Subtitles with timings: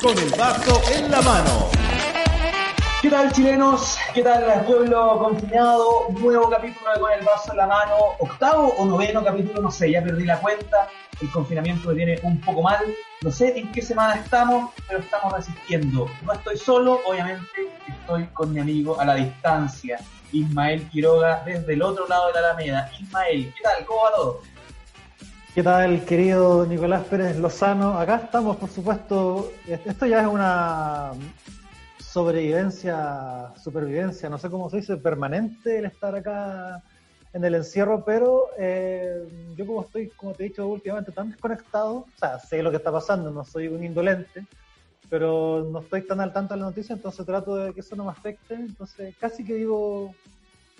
[0.00, 1.70] Con el vaso en la mano.
[3.02, 3.98] ¿Qué tal chilenos?
[4.14, 6.08] ¿Qué tal pueblo confinado?
[6.10, 7.94] Nuevo capítulo de Con el vaso en la mano.
[8.18, 10.88] Octavo o noveno capítulo, no sé, ya perdí la cuenta.
[11.20, 12.84] El confinamiento me viene un poco mal.
[13.22, 16.08] No sé en qué semana estamos, pero estamos resistiendo.
[16.22, 17.46] No estoy solo, obviamente
[17.86, 19.98] estoy con mi amigo a la distancia.
[20.32, 22.90] Ismael Quiroga desde el otro lado de la Alameda.
[23.00, 23.84] Ismael, ¿qué tal?
[23.86, 24.42] ¿Cómo va todo?
[25.56, 27.98] ¿Qué tal, querido Nicolás Pérez Lozano?
[27.98, 29.52] Acá estamos, por supuesto.
[29.66, 31.12] Esto ya es una
[31.98, 36.82] sobrevivencia, supervivencia, no sé cómo se dice, permanente el estar acá
[37.32, 41.94] en el encierro, pero eh, yo como estoy, como te he dicho últimamente, tan desconectado,
[42.00, 44.44] o sea, sé lo que está pasando, no soy un indolente,
[45.08, 48.04] pero no estoy tan al tanto de la noticia, entonces trato de que eso no
[48.04, 50.14] me afecte, entonces casi que vivo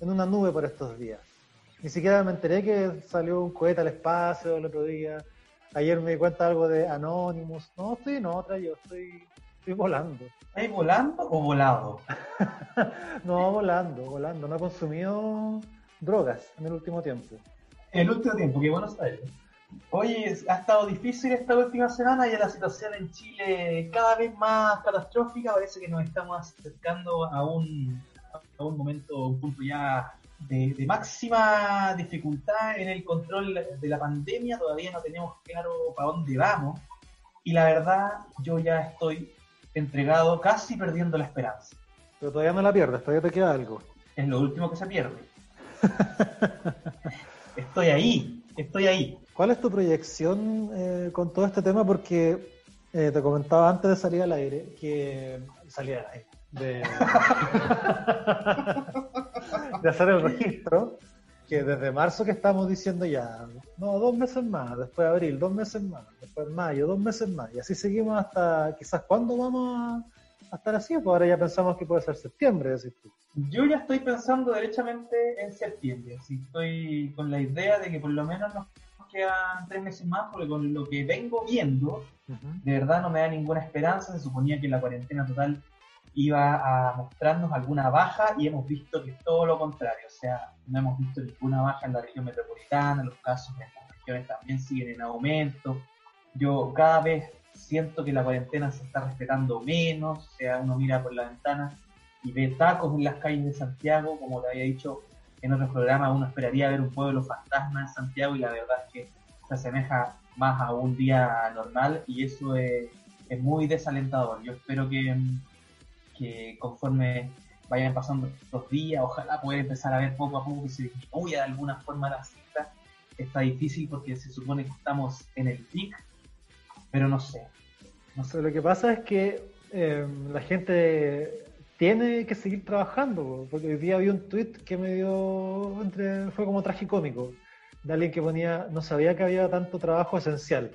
[0.03, 1.21] en una nube por estos días.
[1.83, 5.25] Ni siquiera me enteré que salió un cohete al espacio el otro día.
[5.75, 7.71] Ayer me di cuenta algo de Anonymous.
[7.77, 9.23] No, estoy en otra, yo estoy,
[9.59, 10.25] estoy volando.
[10.55, 12.01] ¿Estás volando o volado?
[13.25, 14.49] no, volando, volando.
[14.49, 15.61] No he consumido
[16.01, 17.37] drogas en el último tiempo.
[17.93, 19.27] En el último tiempo, qué bueno saberlo.
[19.91, 24.81] Oye, ha estado difícil esta última semana y la situación en Chile cada vez más
[24.83, 25.53] catastrófica.
[25.53, 28.03] Parece que nos estamos acercando a un,
[28.59, 34.59] a un momento, un punto ya de, máxima dificultad en el control de la pandemia,
[34.59, 36.81] todavía no tenemos claro para dónde vamos.
[37.45, 38.11] Y la verdad,
[38.43, 39.33] yo ya estoy
[39.75, 41.77] entregado, casi perdiendo la esperanza.
[42.19, 43.81] Pero todavía no la pierdes, todavía te queda algo.
[44.17, 45.17] Es lo último que se pierde.
[47.57, 49.19] estoy ahí, estoy ahí.
[49.35, 51.85] ¿Cuál es tu proyección eh, con todo este tema?
[51.85, 52.57] Porque
[52.93, 56.27] eh, te comentaba antes de salir al aire que salía al aire.
[56.53, 56.83] De...
[59.87, 60.99] de hacer el registro,
[61.49, 63.47] que desde marzo que estamos diciendo ya,
[63.79, 67.55] no, dos meses más, después de abril, dos meses más, después mayo, dos meses más,
[67.55, 70.03] y así seguimos hasta quizás cuándo vamos
[70.51, 73.13] a, estar así, pues ahora ya pensamos que puede ser septiembre, decís tú.
[73.51, 78.11] Yo ya estoy pensando derechamente en septiembre, así estoy con la idea de que por
[78.11, 78.67] lo menos nos
[79.13, 83.29] quedan tres meses más, porque con lo que vengo viendo, de verdad no me da
[83.29, 85.63] ninguna esperanza, se suponía que la cuarentena total
[86.17, 90.51] iba a mostrarnos alguna baja y hemos visto que es todo lo contrario, o sea,
[90.67, 94.59] no hemos visto ninguna baja en la región metropolitana, los casos en las regiones también
[94.59, 95.79] siguen en aumento.
[96.35, 101.03] Yo cada vez siento que la cuarentena se está respetando menos, o sea, uno mira
[101.03, 101.77] por la ventana
[102.25, 105.03] y ve tacos en las calles de Santiago, como te había dicho
[105.43, 108.93] en otros programas, uno esperaría ver un pueblo fantasma en Santiago y la verdad es
[108.93, 109.09] que
[109.47, 112.87] se asemeja más a un día normal y eso es,
[113.29, 114.43] es muy desalentador.
[114.43, 115.15] Yo espero que
[116.19, 117.31] que conforme
[117.69, 121.39] vayan pasando los días, ojalá poder empezar a ver poco a poco que se disminuya
[121.39, 122.73] de alguna forma la cifra.
[123.19, 125.97] Está difícil porque se supone que estamos en el pic,
[126.91, 127.47] pero no sé.
[128.15, 129.43] No sé, lo que pasa es que
[129.73, 131.45] em, la gente
[131.77, 136.45] tiene que seguir trabajando, porque hoy día vi un tweet que me dio, entre, fue
[136.45, 137.33] como tragicómico,
[137.83, 140.73] de alguien que ponía, no sabía que había tanto trabajo esencial.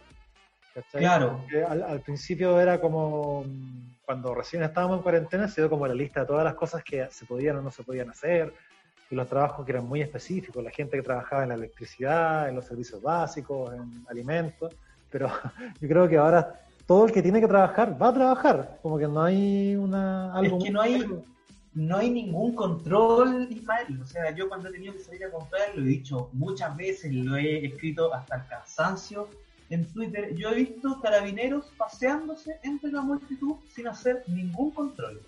[0.92, 1.44] Claro.
[1.68, 3.44] Al, al, principio era como
[4.06, 7.08] cuando recién estábamos en cuarentena se dio como la lista de todas las cosas que
[7.12, 8.54] se podían o no se podían hacer,
[9.10, 12.56] y los trabajos que eran muy específicos, la gente que trabajaba en la electricidad, en
[12.56, 14.74] los servicios básicos, en alimentos,
[15.10, 15.30] pero
[15.82, 19.08] yo creo que ahora todo el que tiene que trabajar va a trabajar, como que
[19.08, 20.34] no hay una...
[20.34, 21.06] Algo es que no hay,
[21.74, 25.76] no hay ningún control, Ismael, o sea, yo cuando he tenido que salir a comprar,
[25.76, 29.30] lo he dicho muchas veces, lo he escrito hasta el cansancio,
[29.72, 35.22] en Twitter, yo he visto carabineros paseándose entre la multitud sin hacer ningún control.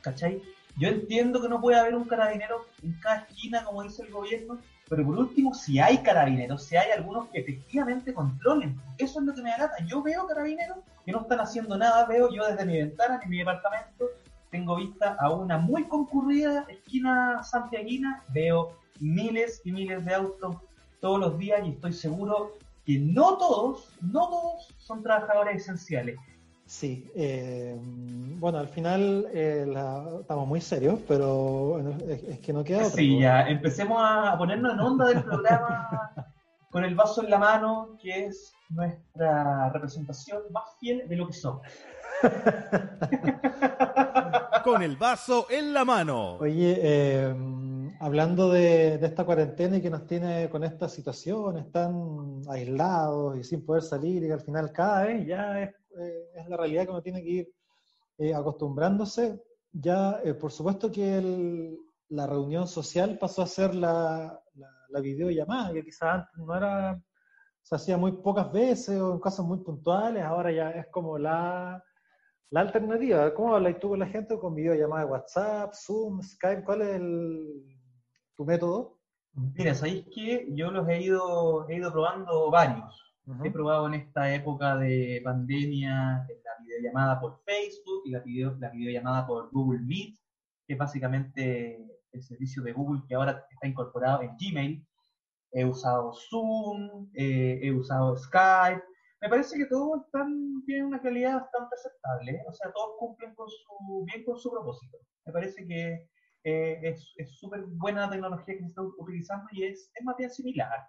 [0.00, 0.42] ¿Cachai?
[0.76, 4.58] Yo entiendo que no puede haber un carabinero en cada esquina, como dice el gobierno,
[4.88, 9.34] pero por último, si hay carabineros, si hay algunos que efectivamente controlen, eso es lo
[9.34, 12.78] que me da Yo veo carabineros que no están haciendo nada, veo yo desde mi
[12.78, 14.06] ventana, en mi departamento,
[14.50, 20.56] tengo vista a una muy concurrida esquina santiaguina, veo miles y miles de autos
[21.00, 22.56] todos los días y estoy seguro
[22.88, 26.16] que no todos, no todos son trabajadores esenciales.
[26.64, 29.66] Sí, eh, bueno, al final eh,
[30.20, 32.92] estamos muy serios, pero es, que no queda otra.
[32.92, 36.14] Sí, ya, empecemos a ponernos en onda del programa
[36.70, 41.34] con el vaso en la mano, que es nuestra representación más fiel de lo que
[41.34, 41.60] somos.
[44.72, 46.36] Con el vaso en la mano.
[46.36, 47.34] Oye, eh,
[48.00, 53.64] hablando de, esta cuarentena y que nos tiene con esta situación, están aislados y sin
[53.64, 57.02] poder salir y que al final cada vez ya es, eh, la realidad que uno
[57.02, 57.52] tiene que ir
[58.18, 59.42] eh, acostumbrándose.
[59.72, 61.76] Ya, por supuesto que
[62.08, 64.40] la reunión social pasó a ser la,
[64.88, 67.00] la videollamada, que quizás antes no era,
[67.62, 71.82] se hacía muy pocas veces o en casos muy puntuales, ahora ya es como la,
[72.50, 73.34] la alternativa.
[73.34, 76.64] ¿Cómo hablas tú con la gente con videollamada de WhatsApp, Zoom, Skype?
[76.64, 77.00] ¿Cuál es
[78.36, 78.98] tu método?
[79.54, 83.04] Mira, sabéis que yo los he ido, he ido probando varios.
[83.44, 88.70] He probado en esta época de pandemia la videollamada por Facebook y la, video, la
[88.70, 90.16] videollamada por Google Meet,
[90.66, 94.86] que es básicamente el servicio de Google que ahora está incorporado en Gmail.
[95.52, 98.82] He usado Zoom, eh, he usado Skype.
[99.20, 102.32] Me parece que todos están, tienen una calidad bastante aceptable.
[102.32, 102.44] ¿eh?
[102.46, 104.98] O sea, todos cumplen con su, bien con su propósito.
[105.26, 106.08] Me parece que
[106.44, 110.88] eh, es súper buena tecnología que se está utilizando y es, es más bien similar.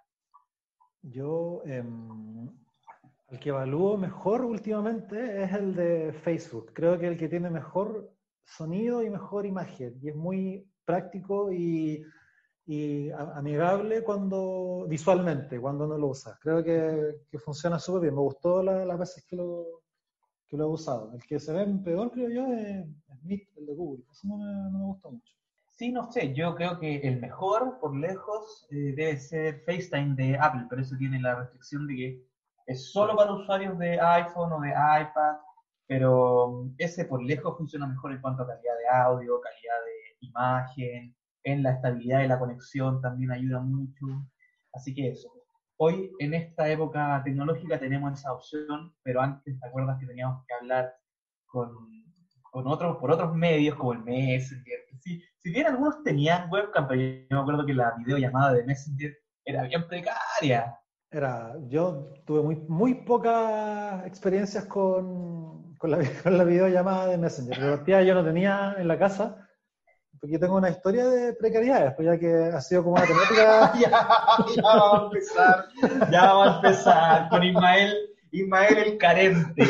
[1.01, 2.49] Yo, em,
[3.29, 6.71] el que evalúo mejor últimamente es el de Facebook.
[6.73, 8.13] Creo que el que tiene mejor
[8.45, 9.97] sonido y mejor imagen.
[10.01, 12.03] Y es muy práctico y,
[13.35, 16.37] amigable cuando visualmente, cuando uno lo usa.
[16.41, 18.15] Creo que, funciona súper bien.
[18.15, 19.81] Me gustó las veces que lo,
[20.47, 21.11] que lo he usado.
[21.13, 22.85] El que se ve peor, creo yo, es,
[23.23, 24.03] Meet, el de Google.
[24.11, 25.33] Eso no me, no me gustó mucho.
[25.71, 30.37] Sí, no sé, yo creo que el mejor, por lejos, eh, debe ser FaceTime de
[30.37, 32.23] Apple, pero eso tiene la restricción de que
[32.67, 35.37] es solo para usuarios de iPhone o de iPad,
[35.87, 41.15] pero ese por lejos funciona mejor en cuanto a calidad de audio, calidad de imagen,
[41.43, 44.05] en la estabilidad de la conexión también ayuda mucho.
[44.73, 45.29] Así que eso.
[45.77, 50.53] Hoy en esta época tecnológica tenemos esa opción, pero antes te acuerdas que teníamos que
[50.53, 50.93] hablar
[51.45, 51.69] con,
[52.51, 54.79] con otros, por otros medios como el Messenger.
[54.99, 59.63] Si, bien algunos tenían webcam, pero yo me acuerdo que la videollamada de Messenger era
[59.63, 60.77] bien precaria.
[61.11, 65.97] Era, yo tuve muy, muy pocas experiencias con, con, la,
[66.43, 67.83] videollamada de Messenger.
[67.85, 69.48] Pero yo no tenía en la casa
[70.19, 73.73] porque yo tengo una historia de precariedad, pues ya que ha sido como una temática.
[73.79, 73.89] ya,
[74.55, 75.65] ya vamos a empezar,
[76.11, 77.95] ya vamos a empezar con Ismael,
[78.31, 79.63] Ismael el carente.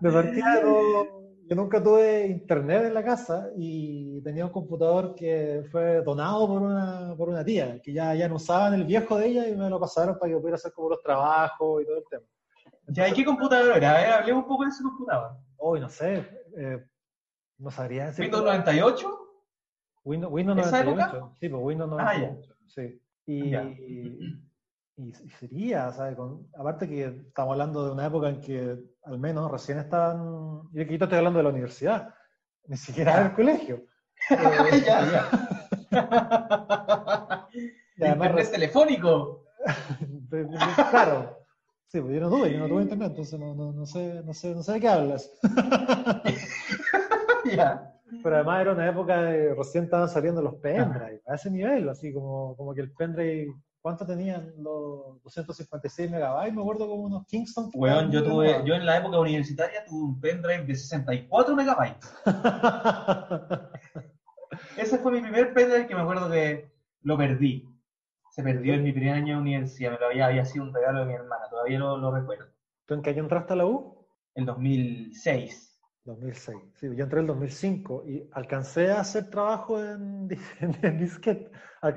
[0.00, 6.02] De partida, yo nunca tuve internet en la casa y tenía un computador que fue
[6.02, 9.48] donado por una, por una tía, que ya, ya no usaban el viejo de ella
[9.48, 12.26] y me lo pasaron para que pudiera hacer como los trabajos y todo el tema.
[12.88, 13.08] ¿Ya?
[13.08, 13.90] ¿Y qué computador era?
[13.90, 15.36] A ver, hablemos un poco de ese computador.
[15.58, 16.28] Uy, no sé.
[16.56, 16.84] Eh,
[17.58, 18.24] no sabría decir.
[18.24, 19.18] ¿Windows 98?
[20.04, 21.16] Windows, Windows ¿Esa 98.
[21.16, 21.34] Época?
[21.40, 22.52] Sí, pues Windows 98.
[22.52, 22.56] Ah.
[22.66, 23.00] Sí.
[23.26, 23.54] Y,
[24.96, 26.14] y, sería, ¿sabes?
[26.16, 30.62] Con, aparte que estamos hablando de una época en que al menos recién estaban.
[30.72, 32.14] Yo aquí estoy hablando de la universidad,
[32.66, 33.86] ni siquiera del colegio.
[34.30, 35.28] eh, ya,
[38.00, 39.46] además, telefónico.
[40.90, 41.43] claro.
[41.94, 44.34] Sí, pues yo no tuve, yo no tuve internet, entonces no, no, no, sé, no,
[44.34, 45.30] sé, no sé de qué hablas.
[48.20, 52.12] Pero además era una época de recién estaban saliendo los pendrive, a ese nivel, así
[52.12, 56.52] como, como que el pendrive, ¿cuánto tenían los 256 megabytes?
[56.52, 57.70] Me acuerdo como unos Kingston.
[57.72, 62.12] Bueno, yo tuve, yo en la época universitaria tuve un pendrive de 64 megabytes.
[64.76, 67.72] Ese fue mi primer pendrive que me acuerdo que lo perdí
[68.34, 71.00] se perdió en mi primer año de universidad, me lo había, había sido un regalo
[71.00, 72.46] de mi hermana, todavía lo, lo recuerdo.
[72.84, 74.08] ¿Tú en qué año entraste a la U?
[74.34, 75.80] En 2006.
[76.04, 80.28] 2006, sí, yo entré en el 2005 y alcancé a hacer trabajo en,
[80.82, 81.48] en, disquete.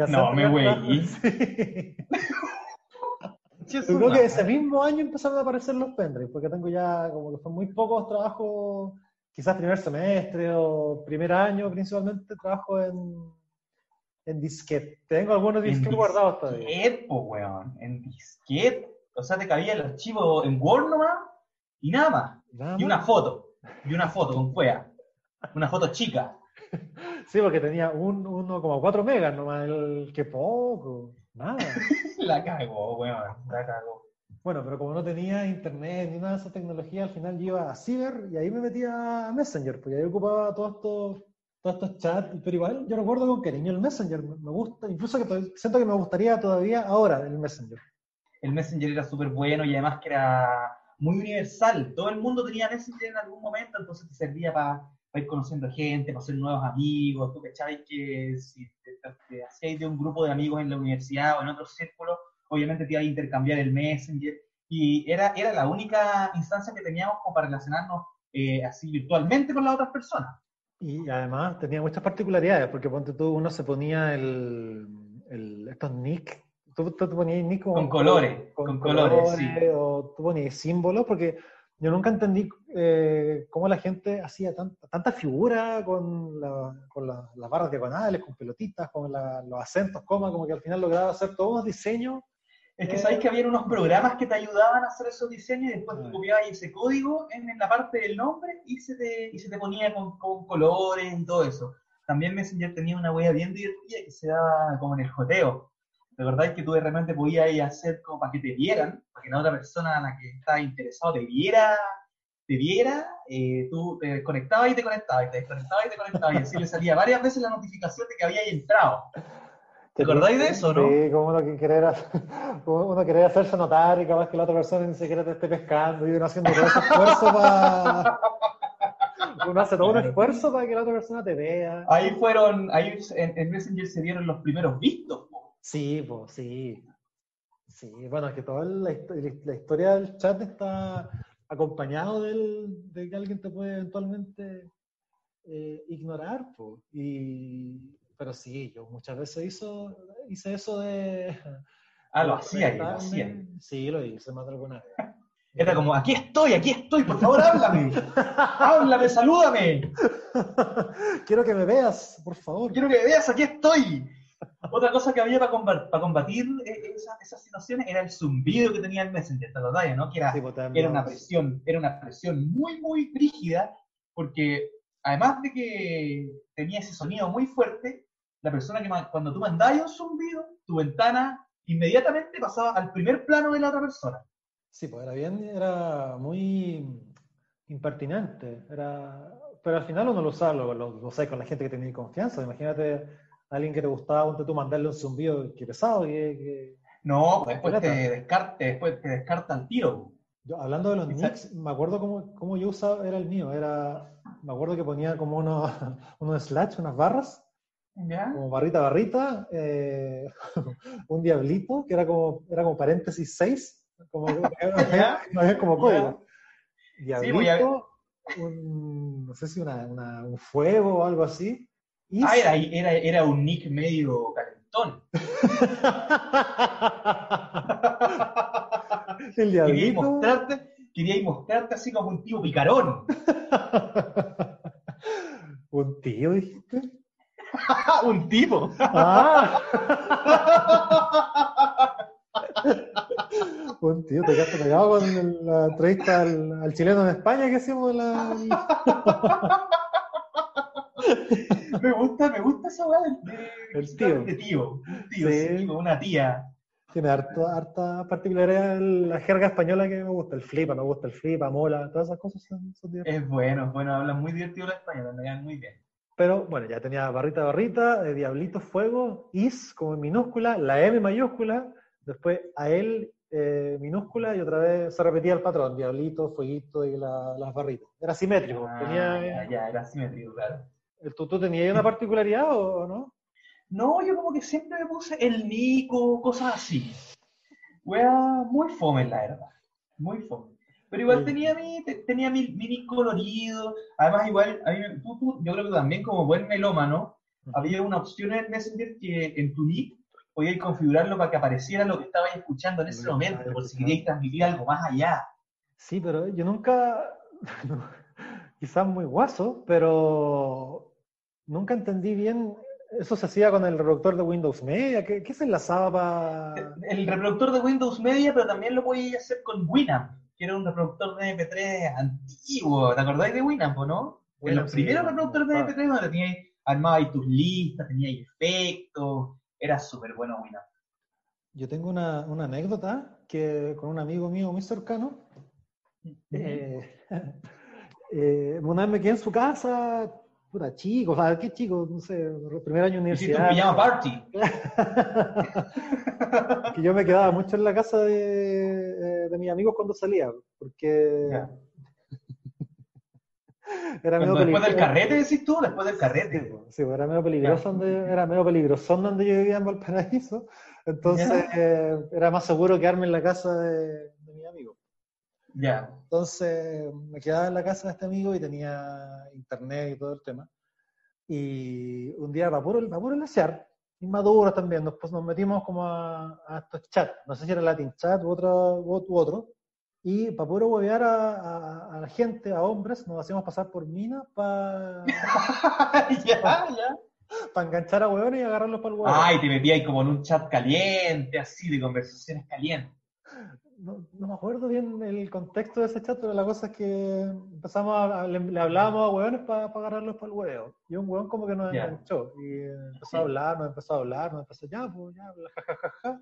[0.10, 1.04] no, me güey.
[3.60, 3.80] Sí.
[3.88, 7.36] yo creo que ese mismo año empezaron a aparecer los pendrives, porque tengo ya como
[7.36, 8.94] que son muy pocos trabajos,
[9.34, 13.34] quizás primer semestre o primer año principalmente, trabajo en,
[14.28, 15.00] en disquete.
[15.08, 16.86] Tengo algunos disquetes guardados todavía.
[16.86, 17.78] En po, weón.
[17.80, 18.94] En disquete.
[19.14, 21.18] O sea, te cabía el archivo en Word nomás
[21.82, 22.80] y nada más.
[22.80, 23.54] y una foto.
[23.86, 24.92] Y una foto con cuea.
[25.56, 26.38] Una foto chica.
[27.28, 29.68] Sí, porque tenía un 1,4 megas nomás.
[29.68, 31.14] El, qué poco.
[31.34, 31.58] Nada.
[32.20, 33.36] la cagó, weón.
[33.50, 34.04] La cagó.
[34.44, 37.70] Bueno, pero como no tenía internet ni nada de esa tecnología, al final yo iba
[37.70, 41.24] a Ciber y ahí me metía a Messenger, porque ahí ocupaba todos estos
[41.74, 45.52] todos estos chats, pero igual yo recuerdo con cariño el Messenger, me gusta, incluso que
[45.56, 47.80] siento que me gustaría todavía ahora el Messenger.
[48.42, 52.70] El Messenger era súper bueno y además que era muy universal, todo el mundo tenía
[52.70, 54.84] Messenger en algún momento, entonces te servía para
[55.16, 58.92] ir conociendo gente, para hacer nuevos amigos, tú cachabas que si te,
[59.28, 62.18] te, hacías de un grupo de amigos en la universidad o en otro círculo,
[62.50, 64.34] obviamente te iba a intercambiar el Messenger,
[64.70, 69.64] y era, era la única instancia que teníamos como para relacionarnos eh, así virtualmente con
[69.64, 70.36] las otras personas.
[70.80, 74.88] Y además tenía muchas particularidades, porque ponte tú, uno se ponía el,
[75.30, 76.44] el estos nick,
[76.76, 79.48] tú, tú, ponías nick con colores, con, colores, sí.
[79.74, 81.38] o tú ponías símbolos, porque
[81.80, 87.30] yo nunca entendí eh, cómo la gente hacía tanta, tanta figura con, la, con la,
[87.36, 91.36] las barras diagonales, con pelotitas, con los acentos, coma, como que al final lograba hacer
[91.36, 92.22] todos unos diseños
[92.78, 95.76] es que sabéis que había unos programas que te ayudaban a hacer esos diseños y
[95.78, 99.50] después tú copiabas ese código en, la parte del nombre y se te, y se
[99.50, 101.74] te ponía con, con colores y todo eso.
[102.06, 105.72] También Messenger tenía una wea bien divertida que se daba como en el joteo.
[106.12, 108.54] De verdad es que tú de repente podías ir a hacer como para que te
[108.54, 111.76] vieran, para que la otra persona a la que estaba interesado te viera,
[112.48, 116.36] te viera, eh, tú te desconectabas y te conectabas, y te desconectabas y te conectabas,
[116.36, 119.04] y así le salía varias veces la notificación de que había entrado.
[119.98, 120.88] ¿Te acordáis de eso, no?
[120.88, 121.92] Sí, como uno, que querer,
[122.68, 126.08] uno querer hacerse notar y capaz que la otra persona ni siquiera te esté pescando
[126.08, 128.20] y uno haciendo todo ese esfuerzo para...
[129.48, 131.86] Uno hace todo un esfuerzo para que la otra persona te vea.
[131.88, 135.30] Ahí fueron, ahí en, Messenger se dieron los primeros vistos.
[135.62, 136.84] Sí, pues, sí.
[137.68, 138.94] Sí, bueno, es que toda la,
[139.46, 141.10] la, historia del chat está
[141.48, 144.70] acompañado del, de que alguien te puede eventualmente
[145.46, 146.82] eh, ignorar, pues.
[146.92, 149.96] Y pero sí, yo muchas veces hizo,
[150.30, 151.38] hice eso de...
[152.14, 153.36] Ah, lo hacía, lo hacía.
[153.60, 154.84] Sí, lo hice más de alguna vez.
[155.54, 157.92] Era como, aquí estoy, aquí estoy, por favor, háblame.
[158.16, 159.92] háblame, salúdame.
[161.26, 162.72] Quiero que me veas, por favor.
[162.72, 164.10] Quiero que me veas, aquí estoy.
[164.72, 169.12] Otra cosa que había para, combatir eh, esas, situaciones era el zumbido que tenía el
[169.12, 170.10] Messenger, ¿te acordás, no?
[170.10, 173.76] Que era, pues, era una presión, era una presión muy, muy rígida,
[174.14, 174.70] porque
[175.04, 178.07] además de que tenía ese sonido muy fuerte,
[178.42, 183.52] la persona que cuando tú mandabas un zumbido, tu ventana inmediatamente pasaba al primer plano
[183.54, 184.22] de la otra persona.
[184.70, 186.86] Sí, pues era bien, era muy
[187.68, 189.32] impertinente, era,
[189.64, 192.44] pero al final uno lo usaba, lo, lo, con la gente que tenía confianza.
[192.44, 192.96] Imagínate
[193.50, 196.04] a alguien que te gustaba, tú mandarle un zumbido que pesado.
[196.04, 200.12] Que, no, después te, descarta, después te descarta el tiro.
[200.44, 204.14] Yo, hablando de los nicks, me acuerdo cómo, cómo, yo usaba, era el mío, era,
[204.44, 205.72] me acuerdo que ponía como unos,
[206.20, 207.47] unos slash, unas barras,
[207.98, 210.28] como barrita, barrita, eh,
[211.08, 214.42] un diablito, que era como, era como paréntesis 6, como, no
[215.60, 216.24] como código.
[217.00, 217.88] Diablito,
[218.38, 219.88] un, no sé si una,
[220.24, 221.68] un fuego o algo así.
[222.24, 225.04] ah, era, era, era un nick medio calentón.
[229.38, 229.76] El diablito.
[229.76, 233.06] Quería mostrarte, quería mostrarte así como un tío picarón.
[235.72, 236.97] ¿Un tío, dijiste?
[238.04, 238.72] un tipo.
[238.80, 239.60] Ah.
[243.82, 248.36] un tío, te quedaste pegado con la entrevista al, chileno de España que hicimos la.
[251.82, 253.00] me gusta, me gusta esa weá
[253.74, 254.24] el tío.
[254.24, 254.72] De tío.
[254.74, 255.66] Un tío, sí.
[255.66, 256.46] una tía.
[256.94, 260.36] Tiene harta, harta particularidad la jerga española que me gusta.
[260.36, 263.94] El flipa, me gusta el flipa, mola, todas esas cosas son, son Es bueno, bueno,
[263.94, 265.74] hablan muy divertido la española, me dan muy bien.
[266.18, 271.00] Pero bueno, ya tenía barrita barrita, de Diablito Fuego, Is como en minúscula, la M
[271.00, 271.72] mayúscula,
[272.02, 276.98] después a él eh, minúscula y otra vez se repetía el patrón, Diablito, Fueguito y
[276.98, 277.88] las barritas.
[278.02, 278.66] Era simétrico.
[278.68, 280.66] Ah, tenía, ya, era simétrico, claro.
[281.16, 283.14] ¿Tú, tú tenías una particularidad o no?
[283.70, 286.92] No, yo como que siempre me puse el Nico, cosas así.
[287.86, 288.12] Wea
[288.50, 289.50] muy fome, la verdad.
[289.98, 290.57] Muy fome.
[290.90, 293.76] Pero igual tenía mi, tenía mi, mi colorido.
[293.98, 297.18] Además, igual, a mí, tú, yo creo que también como buen melómano,
[297.54, 299.98] había una opción en Messenger que en tu nick
[300.34, 304.06] podías configurarlo para que apareciera lo que estabais escuchando en ese momento, por si queríais
[304.06, 305.26] transmitir algo más allá.
[305.76, 307.20] Sí, pero yo nunca,
[308.60, 310.94] quizás muy guaso, pero
[311.48, 312.56] nunca entendí bien.
[312.98, 315.04] Eso se hacía con el reproductor de Windows Media.
[315.06, 316.76] ¿Qué, qué se enlazaba para.?
[316.90, 320.66] El reproductor de Windows Media, pero también lo podías hacer con Winamp que era un
[320.66, 322.94] reproductor de MP3 antiguo.
[322.94, 324.24] ¿Te acordáis de Winamp, no?
[324.42, 330.14] en los primeros reproductores de MP3 donde teníais armabas tus listas, teníais efectos, era súper
[330.14, 330.66] bueno Winamp.
[331.54, 335.28] Yo tengo una, una, anécdota que con un amigo mío muy cercano,
[336.32, 337.02] eh,
[338.12, 340.12] eh, una vez me quedé en su casa,
[340.58, 342.32] puta chico, o sea, qué chico, no sé,
[342.64, 343.52] primer año de universidad.
[343.52, 344.24] Hiciste un party.
[346.76, 351.30] que yo me quedaba mucho en la casa de, de mis amigos cuando salía, porque
[354.04, 356.52] Era medio Después del carrete, decís tú, después del Sí, carrete.
[356.70, 360.48] sí, po, era medio peligroso donde, era medio peligroso donde yo vivía en Valparaíso.
[360.86, 364.12] Entonces eh, era más seguro quedarme en la casa de.
[365.60, 365.90] Ya.
[366.04, 370.22] Entonces me quedaba en la casa de este amigo y tenía internet y todo el
[370.24, 370.48] tema.
[371.28, 373.68] Y un día, para puro, para puro lesear,
[374.00, 377.62] inmaduros también, nos, pues, nos metimos como a, a estos chats, no sé si era
[377.62, 379.50] Latin Chat u otro, u u otro,
[380.04, 383.86] y para puro huevear a, a- a la gente, a hombres, nos hacíamos pasar por
[383.86, 385.04] minas para
[386.26, 387.62] ya, ya.
[387.62, 389.14] enganchar a hueones y agarrarlos para el huevo.
[389.14, 392.94] Ay, te metí ahí como en un chat caliente, así, de conversaciones calientes.
[393.80, 397.22] No, no me acuerdo bien el contexto de ese chat, pero la cosa es que
[397.22, 400.76] empezamos a, le, le hablábamos a hueones para agarrarlos para el huevo.
[400.90, 401.86] Y un hueón como que nos Ya.
[401.86, 402.34] enganchó.
[402.42, 405.62] Y empezó a hablar, nos empezó a hablar, nos empezó ya, pues ya, bla, ja,
[405.64, 406.22] ja, ja, ja.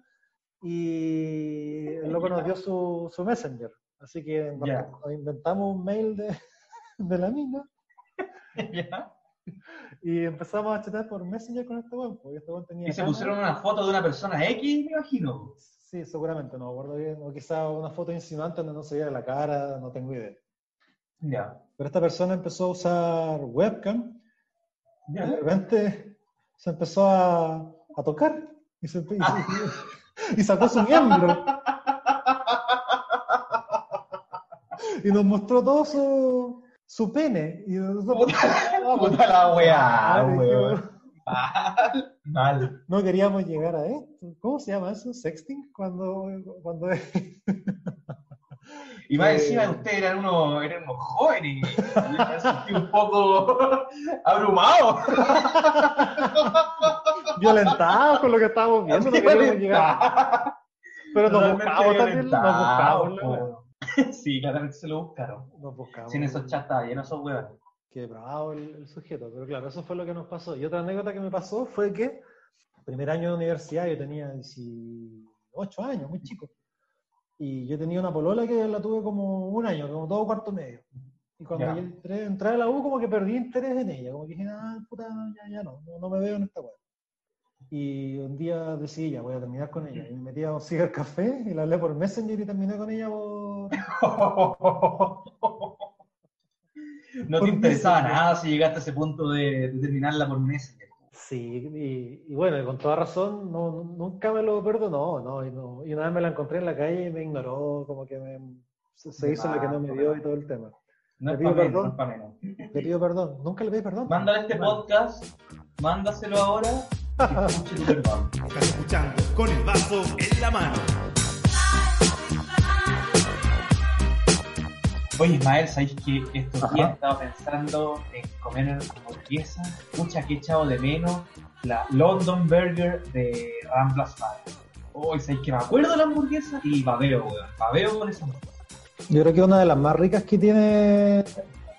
[0.64, 3.72] Y el loco nos dio su, su messenger.
[4.00, 4.70] Así que nos,
[5.14, 6.28] inventamos un mail de,
[6.98, 7.64] de la mina
[8.74, 9.12] ¿Ya?
[10.02, 12.18] y empezamos a chatear por messenger con este hueón.
[12.22, 15.54] Porque este tenía Y se pusieron una foto de una persona X, me imagino.
[15.96, 17.18] Sí, seguramente, no me acuerdo bien.
[17.24, 20.34] O quizá una foto insinuante donde no se veía la cara, no tengo idea.
[21.22, 21.58] Ya.
[21.78, 24.20] Pero esta persona empezó a usar webcam
[25.08, 26.18] y de repente
[26.58, 27.56] se empezó a,
[27.96, 28.46] a tocar
[28.82, 29.00] y, se,
[30.36, 31.46] y, y- sacó su miembro
[35.02, 37.64] y nos mostró todo su, su pene.
[37.68, 38.34] Y nosotros,
[38.98, 40.92] pues, Puta la weá, weón.
[42.26, 44.34] Mal, no queríamos llegar a esto.
[44.40, 45.14] ¿Cómo se llama eso?
[45.14, 45.72] ¿Sexting?
[45.74, 46.26] Cuando,
[46.64, 46.88] cuando
[49.10, 49.34] Y más Eh.
[49.36, 51.62] encima ustedes eran unos, eran unos jóvenes.
[51.96, 53.86] Me sentí un poco
[54.26, 54.98] abrumado.
[57.40, 60.54] violentados con lo que estábamos viendo, no queríamos llegar.
[61.14, 63.20] Pero nos buscamos también, nos buscamos.
[64.12, 65.46] Sí, claramente se lo buscaron.
[65.60, 66.12] Nos buscamos.
[66.12, 67.52] Si en esos chats estaba lleno esos huevos.
[67.96, 70.58] Qué bravo el, el sujeto, pero claro, eso fue lo que nos pasó.
[70.58, 72.22] Y otra anécdota que me pasó fue que,
[72.84, 76.50] primer año de universidad, yo tenía 18 años, muy chico.
[77.38, 80.82] Y yo tenía una polola que la tuve como un año, como todo cuarto medio.
[81.40, 84.12] Y cuando yo entré, entré a la U, como que perdí interés en ella.
[84.12, 86.76] Como que dije, ah, puta, ya, ya no, no, no me veo en esta web.
[87.70, 90.06] Y un día decidí, ya voy a terminar con ella.
[90.10, 93.10] Y me metí a un cigarcafé y la hablé por Messenger y terminé con ella
[93.10, 93.70] por,
[97.28, 98.16] No te interesaba Messenger.
[98.22, 100.88] nada si llegaste a ese punto de, de terminarla por Messenger.
[101.12, 105.46] Sí, y, y bueno, con toda razón, no, no- nunca me lo perdonó, ¿no?
[105.46, 108.06] Y, no, y una vez me la encontré en la calle y me ignoró, como
[108.06, 108.40] que me,
[108.96, 110.70] se, hizo la que no me dio y todo el tema.
[111.20, 111.56] No Te es pido no
[111.96, 111.96] perdón.
[112.10, 112.34] menos.
[112.74, 114.08] Le pido perdón, nunca le pedí perdón.
[114.10, 115.40] Mándale este podcast,
[115.82, 116.70] mándaselo ahora
[117.18, 118.30] y escuche tu perdón.
[118.48, 120.74] Estás escuchando con el vaso en la mano.
[125.18, 126.74] Oye, Ismael, ¿sabéis que estos Ajá.
[126.76, 129.62] días estaba pensando en comer hamburguesa?
[129.98, 131.22] Mucha que he echado de menos
[131.64, 134.58] la London Burger de Ramblas Fire.
[134.94, 136.60] Hoy, ¿sabéis que me acuerdo de la hamburguesa?
[136.64, 137.46] Y babeo, weón.
[137.58, 138.52] Babeo con esa hamburguesa.
[139.10, 141.24] Yo creo que una de las más ricas que tiene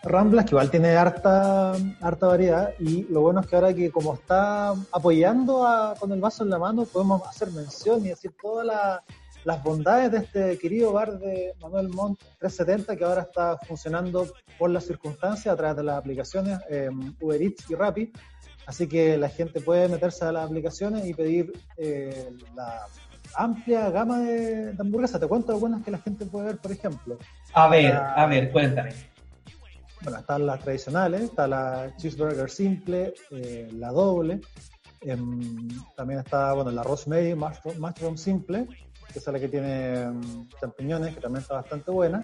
[0.02, 4.14] Ramblas, que igual tiene harta, harta variedad, y lo bueno es que ahora que como
[4.14, 8.64] está apoyando a- con el vaso en la mano, podemos hacer mención y decir todas
[8.66, 9.02] la-
[9.46, 14.26] las bondades de este querido bar de Manuel Montt 370, que ahora está funcionando
[14.58, 18.12] por las circunstancias a través de las aplicaciones eh, Uber Eats y Rappi.
[18.66, 22.88] Así que la gente puede meterse a las aplicaciones y pedir eh, la
[23.36, 25.20] amplia gama de, de hamburguesas.
[25.20, 27.16] Te cuento algunas que la gente puede ver, por ejemplo.
[27.52, 28.90] A ver, a ver, cuéntame.
[30.02, 34.40] Bueno, están las tradicionales, está la cheeseburger simple, eh, la doble,
[35.02, 38.66] em, también está, bueno, la rosemary mushroom, mushroom simple,
[39.16, 42.22] que es la que tiene em, champiñones, que también está bastante buena.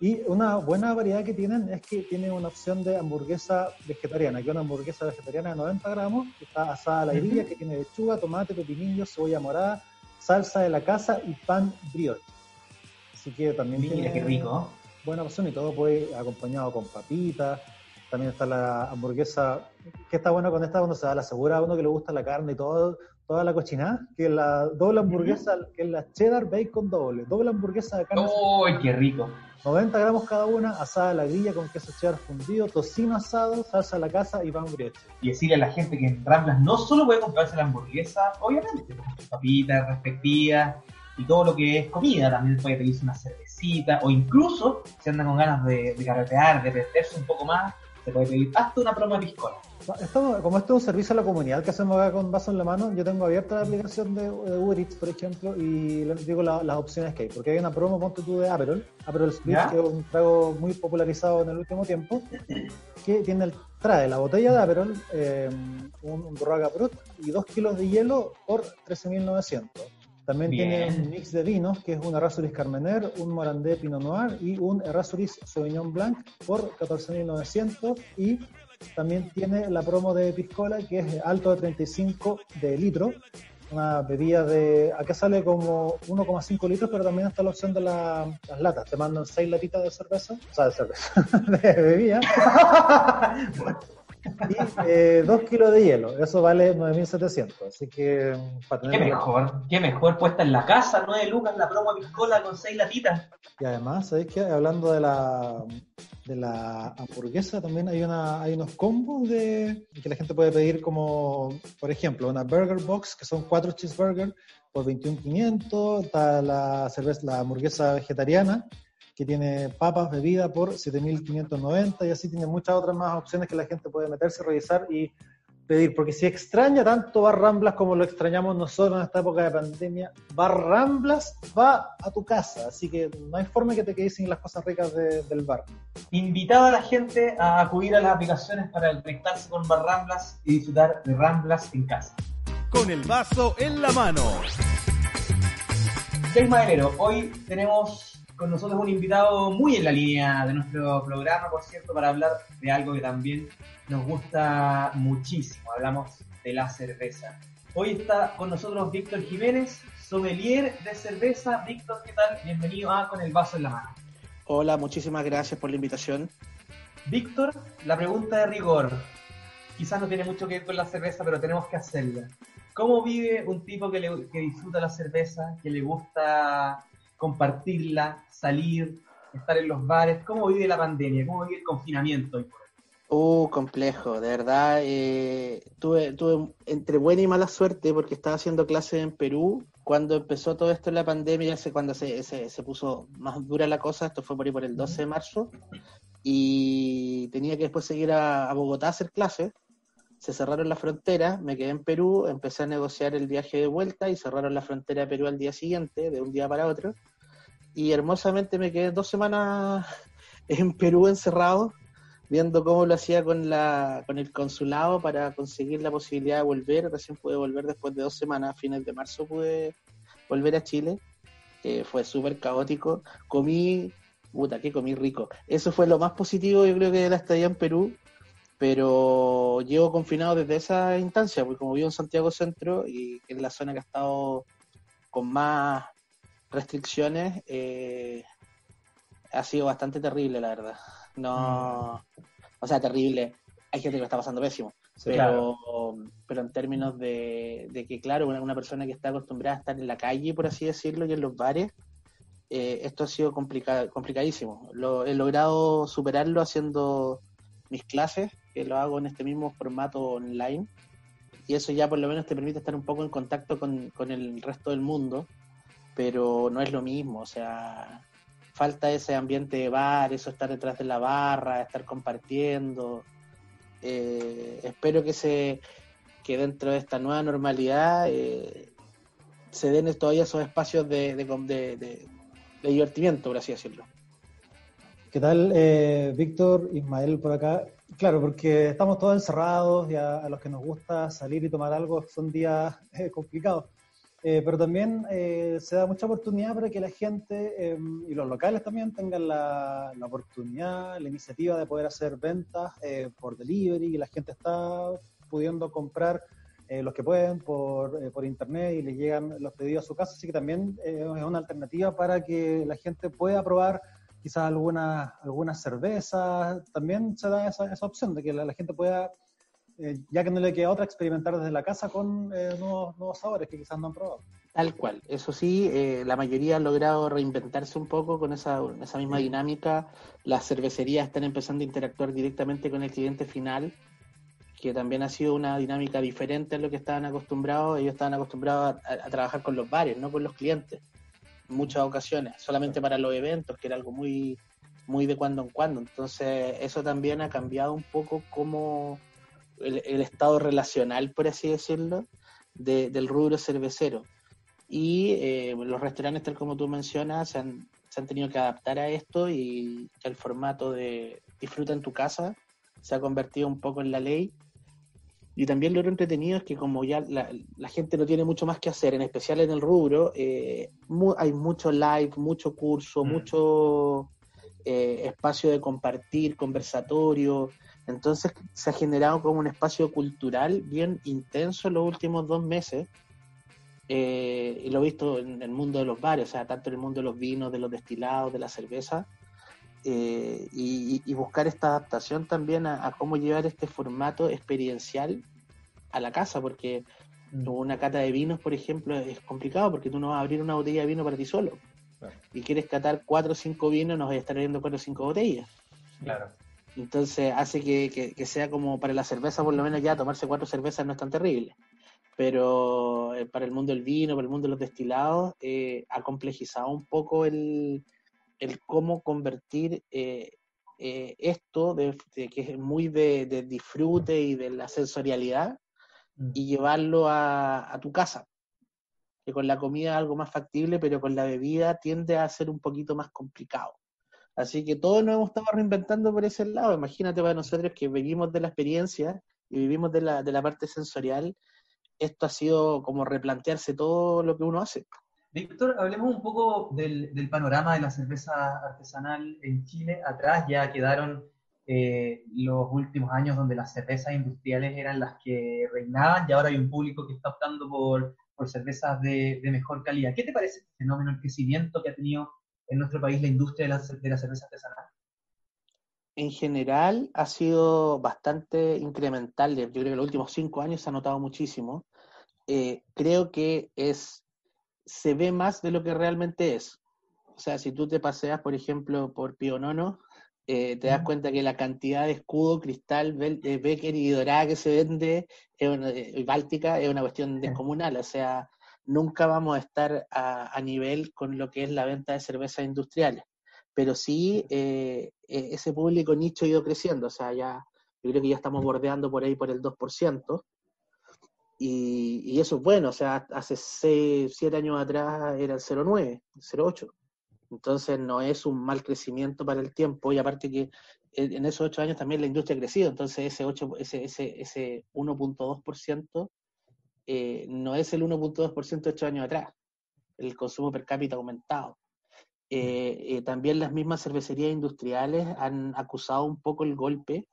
[0.00, 4.46] Y una buena variedad que tienen es que tiene una opción de hamburguesa vegetariana, que
[4.46, 7.76] es una hamburguesa vegetariana de 90 gramos, que está asada a la grilla, que tiene
[7.76, 9.82] lechuga, tomate, pepinillo, cebolla morada,
[10.18, 12.22] salsa de la casa y pan brioche.
[13.12, 14.70] Así que también Mira, tiene qué rico.
[15.04, 17.60] buena opción y todo puede acompañado con papitas.
[18.10, 19.68] También está la hamburguesa,
[20.10, 22.12] que está bueno con esta, uno se da la segura a uno que le gusta
[22.14, 26.10] la carne y todo, toda la cochinada, que es la doble hamburguesa, que es la
[26.12, 29.28] cheddar bacon doble, doble hamburguesa de carne, ¡Uy, qué rico!
[29.64, 33.96] 90 gramos cada una, asada a la grilla con queso cheddar fundido, tocino asado, salsa
[33.96, 35.00] a la casa y pan brioche.
[35.22, 38.94] Y decirle a la gente que en Ramblas no solo puede comprarse la hamburguesa, obviamente,
[38.94, 40.76] con sus papitas respectivas
[41.16, 45.28] y todo lo que es comida, también puede pedirse una cervecita, o incluso, si andan
[45.28, 48.94] con ganas de, de carretear, de perderse un poco más, Se puede pedir hasta una
[48.94, 49.56] promo de piscola.
[50.00, 52.58] Esto, como esto es un servicio a la comunidad que hacemos acá con vaso en
[52.58, 56.42] la mano, yo tengo abierta la aplicación de, Uber Eats, por ejemplo, y les digo
[56.42, 57.28] las opciones que hay.
[57.28, 60.72] Porque hay una promo, ponte tú, de Aperol, Aperol Spritz, que es un trago muy
[60.74, 62.22] popularizado en el último tiempo,
[63.04, 65.50] que tiene el, trae la botella de Aperol, eh,
[66.02, 69.68] un, un Brut y dos kilos de hielo por 13.900.
[70.26, 74.38] También tiene un mix de vinos, que es un Errázuriz Carmener, un Morandé Pinot Noir
[74.40, 78.38] y un Errázuriz Sauvignon Blanc por 14.900 y
[78.94, 83.12] también tiene la promo de Piscola, que es alto de 35 de litro,
[83.70, 84.92] una bebida de.
[84.96, 88.28] Acá sale como 1,5 litros, pero también está la opción de las
[88.60, 88.90] latas.
[88.90, 91.26] Te mandan 6 latitas de cerveza, o sea, de cerveza,
[91.62, 92.20] de bebida.
[94.24, 94.56] y
[94.86, 96.18] eh, 2 kilos de hielo.
[96.18, 97.68] Eso vale 9.700.
[97.68, 98.36] Así que.
[98.68, 102.42] Para tener qué mejor, qué mejor puesta en la casa, 9 lucas la promo Piscola
[102.42, 103.28] con 6 latitas.
[103.60, 104.40] Y además, ¿sabéis qué?
[104.40, 105.64] Hablando de la,
[106.24, 110.80] de la hamburguesa, también hay, una, hay unos combos de que la gente puede pedir
[110.80, 114.34] como, por ejemplo, una burger box, que son cuatro cheeseburgers
[114.72, 118.66] por 21.500, está la cerveza, la hamburguesa vegetariana,
[119.14, 123.66] que tiene papas, bebida por 7.590 y así tiene muchas otras más opciones que la
[123.66, 125.12] gente puede meterse, revisar y
[125.66, 129.50] pedir, porque si extraña tanto Bar Ramblas como lo extrañamos nosotros en esta época de
[129.50, 134.16] pandemia, Bar Ramblas va a tu casa, así que no hay forma que te quedes
[134.16, 135.64] sin las cosas ricas del bar.
[136.10, 140.56] Invitado a la gente a acudir a las aplicaciones para conectarse con Bar Ramblas y
[140.56, 142.14] disfrutar de Ramblas en casa.
[142.68, 144.22] Con el vaso en la mano.
[146.32, 151.50] Seis Madelero, hoy tenemos con nosotros un invitado muy en la línea de nuestro programa,
[151.50, 153.48] por cierto, para hablar de algo que también
[153.88, 155.70] nos gusta muchísimo.
[155.72, 157.38] Hablamos de la cerveza.
[157.74, 161.64] Hoy está con nosotros Víctor Jiménez, sommelier de cerveza.
[161.66, 162.38] Víctor, ¿qué tal?
[162.44, 163.90] Bienvenido a Con el Vaso en la Mano.
[164.46, 166.28] Hola, muchísimas gracias por la invitación.
[167.06, 167.52] Víctor,
[167.84, 168.90] la pregunta de rigor.
[169.78, 172.28] Quizás no tiene mucho que ver con la cerveza, pero tenemos que hacerla.
[172.74, 176.84] ¿Cómo vive un tipo que, le, que disfruta la cerveza, que le gusta
[177.16, 179.00] compartirla, salir,
[179.32, 180.24] estar en los bares?
[180.24, 181.26] ¿Cómo vive la pandemia?
[181.26, 182.44] ¿Cómo vive el confinamiento?
[183.08, 184.80] Uh, complejo, de verdad.
[184.82, 190.16] Eh, tuve, tuve entre buena y mala suerte porque estaba haciendo clases en Perú cuando
[190.16, 194.22] empezó todo esto en la pandemia, cuando se, se, puso más dura la cosa, esto
[194.22, 195.50] fue por ahí por el 12 de marzo,
[196.22, 199.52] y tenía que después seguir a, a Bogotá a hacer clases.
[200.24, 204.08] Se cerraron la frontera, me quedé en Perú, empecé a negociar el viaje de vuelta
[204.08, 206.94] y cerraron la frontera de Perú al día siguiente, de un día para otro
[207.74, 209.86] y hermosamente me quedé dos semanas
[210.48, 211.74] en Perú encerrado,
[212.30, 216.90] viendo cómo lo hacía con, la, con el consulado para conseguir la posibilidad de volver.
[216.90, 219.74] Recién pude volver después de dos semanas, a fines de marzo pude
[220.28, 220.98] volver a Chile.
[221.84, 223.02] fue súper caótico.
[223.26, 223.92] Comí,
[224.32, 225.28] puta, que comí rico.
[225.48, 227.92] Eso fue lo más positivo, yo creo que de la estadía en Perú.
[228.58, 233.50] Pero llevo confinado desde esa instancia, porque como vivo en Santiago Centro y en la
[233.50, 234.44] zona que ha estado
[235.10, 235.84] con más
[236.50, 238.24] restricciones, eh,
[239.32, 240.76] ha sido bastante terrible, la verdad.
[241.16, 242.22] No, mm.
[242.60, 243.34] o sea, terrible.
[243.72, 244.72] Hay gente que lo está pasando pésimo.
[245.04, 245.56] pero,
[246.26, 249.96] pero en términos de, que, claro, una, persona que está acostumbrada a estar en la
[249.96, 251.72] calle, por así decirlo, y en los bares,
[252.50, 254.70] eh, esto ha sido complicado, complicadísimo.
[254.72, 257.20] Lo, he logrado superarlo haciendo
[257.70, 260.66] mis clases, que lo hago en este mismo formato online,
[261.46, 264.10] y eso ya por lo menos te permite estar un poco en contacto con, con
[264.10, 265.26] el resto del mundo
[265.94, 268.02] pero no es lo mismo, o sea,
[268.52, 273.04] falta ese ambiente de bar, eso estar detrás de la barra, estar compartiendo.
[273.82, 275.60] Eh, espero que se
[276.22, 278.72] que dentro de esta nueva normalidad eh,
[279.50, 282.08] se den todavía esos espacios de, de,
[282.62, 283.84] divertimiento, por así decirlo.
[285.10, 287.66] ¿Qué tal, eh, Víctor, Ismael, por acá?
[287.96, 292.02] Claro, porque estamos todos encerrados y a, los que nos gusta salir y tomar algo
[292.02, 292.76] son días
[293.12, 293.66] complicados.
[294.26, 298.26] Eh, pero también eh, se da mucha oportunidad para que la gente em, y los
[298.26, 303.98] locales también tengan la, oportunidad, la iniciativa de poder hacer ventas eh, por delivery, y
[303.98, 304.90] la gente está
[305.28, 306.22] pudiendo comprar
[306.66, 310.26] los que pueden por, por internet y les llegan los pedidos a su casa, así
[310.26, 313.80] que también es una alternativa para que la gente pueda probar
[314.24, 319.12] quizás algunas algunas cervezas, también se da esa, esa opción de que la gente pueda
[319.78, 323.48] eh, ya que no le queda otra experimentar desde la casa con eh, nuevos, sabores
[323.48, 324.20] que quizás no han probado.
[324.52, 328.98] Tal cual, eso sí, eh, la mayoría ha logrado reinventarse un poco con esa, esa
[328.98, 329.88] misma dinámica.
[330.22, 333.74] Las cervecerías están empezando a interactuar directamente con el cliente final,
[334.60, 337.80] que también ha sido una dinámica diferente a lo que estaban acostumbrados.
[337.80, 340.93] Ellos estaban acostumbrados a, trabajar con los bares, no con los clientes, en
[341.48, 344.38] muchas ocasiones, solamente para los eventos, que era algo muy,
[344.86, 345.80] muy de cuando en cuando.
[345.80, 348.98] Entonces, eso también ha cambiado un poco como
[349.60, 352.04] el, estado relacional, por así decirlo,
[352.54, 354.02] del rubro cervecero.
[354.68, 358.78] Y eh, los restaurantes, tal como tú mencionas, se han, se han tenido que adaptar
[358.78, 362.34] a esto y el formato de disfruta en tu casa
[362.80, 364.32] se ha convertido un poco en la ley.
[365.36, 368.68] Y también lo entretenido es que como ya la, gente no tiene mucho más que
[368.68, 370.70] hacer, en especial en el rubro, eh,
[371.16, 373.08] hay mucho live, mucho curso, mm.
[373.08, 374.08] mucho
[374.64, 377.50] eh, espacio de compartir, conversatorio.
[377.88, 382.88] Entonces se ha generado como un espacio cultural bien intenso en los últimos dos meses.
[383.88, 386.76] Eh, y lo he visto en el mundo de los bares, o sea, tanto en
[386.76, 389.06] el mundo de los vinos, de los destilados, de la cerveza,
[389.84, 395.22] eh, y, buscar esta adaptación también a, cómo llevar este formato experiencial
[395.92, 396.84] a la casa, porque
[397.32, 397.48] mm.
[397.48, 400.54] una cata de vinos, por ejemplo, es complicado porque tú no vas a abrir una
[400.54, 401.58] botella de vino para ti solo.
[402.32, 405.04] Y quieres catar cuatro o cinco vinos, nos vas a estar abriendo cuatro o cinco
[405.04, 405.48] botellas.
[406.02, 406.28] Claro.
[406.76, 410.84] Entonces hace que, sea como para la cerveza, por lo menos ya tomarse cuatro cervezas
[410.86, 411.54] no es tan terrible.
[412.16, 416.02] Pero eh, para el mundo del vino, para el mundo de los destilados, eh, ha
[416.02, 417.84] complejizado un poco el,
[418.38, 420.32] el cómo convertir eh,
[420.78, 425.58] eh, esto, de, que es muy de, disfrute y de la sensorialidad,
[426.16, 426.30] mm.
[426.34, 428.26] y llevarlo a, tu casa.
[429.24, 432.50] Que con la comida es algo más factible, pero con la bebida tiende a ser
[432.50, 433.74] un poquito más complicado.
[434.36, 436.74] Así que todos nos hemos estado reinventando por ese lado.
[436.74, 440.66] Imagínate para nosotros que vivimos de la experiencia y vivimos de la, de la parte
[440.66, 441.36] sensorial,
[441.98, 444.86] esto ha sido como replantearse todo lo que uno hace.
[445.34, 450.00] Víctor, hablemos un poco del, panorama de la cerveza artesanal en Chile.
[450.06, 451.24] Atrás ya quedaron
[451.66, 456.56] eh, los últimos años donde las cervezas industriales eran las que reinaban y ahora hay
[456.56, 458.14] un público que está optando por,
[458.46, 460.14] cervezas de, mejor calidad.
[460.14, 462.30] ¿Qué te parece este fenómeno, el crecimiento que ha tenido
[462.68, 464.84] en nuestro país la industria de la, cerveza artesanal?
[466.14, 469.56] En general ha sido bastante incremental.
[469.56, 471.86] Yo creo que los últimos cinco años se ha notado muchísimo.
[472.46, 474.23] Eh, creo que es
[474.86, 476.80] se ve más de lo que realmente es.
[477.36, 479.98] O sea, si tú te paseas, por ejemplo, por Pionono,
[480.46, 484.56] eh, te das cuenta que la cantidad de escudo, cristal, eh, Becker y dorada que
[484.56, 485.26] se vende,
[485.58, 487.96] eh, y Báltica, es una cuestión descomunal.
[487.96, 488.48] O sea,
[488.84, 493.24] nunca vamos a estar a, nivel con lo que es la venta de cervezas industriales.
[493.72, 497.06] Pero sí, e, ese público nicho ha ido creciendo.
[497.08, 497.64] O sea, ya,
[498.02, 500.44] yo creo que ya estamos bordeando por ahí por el 2%.
[501.58, 506.88] Y, eso es bueno, o sea, hace 6, 7 años atrás era el 0,9, 0,8.
[507.50, 510.70] Entonces no es un mal crecimiento para el tiempo y aparte que
[511.12, 514.84] en esos 8 años también la industria ha crecido, entonces ese, 8, ese, ese, ese
[514.94, 516.30] 1.2%
[517.06, 519.52] eh, no es el 1.2% de 8 años atrás.
[520.18, 521.78] El consumo per cápita ha aumentado.
[522.50, 527.26] Eh, eh, también las mismas cervecerías industriales han acusado un poco el golpe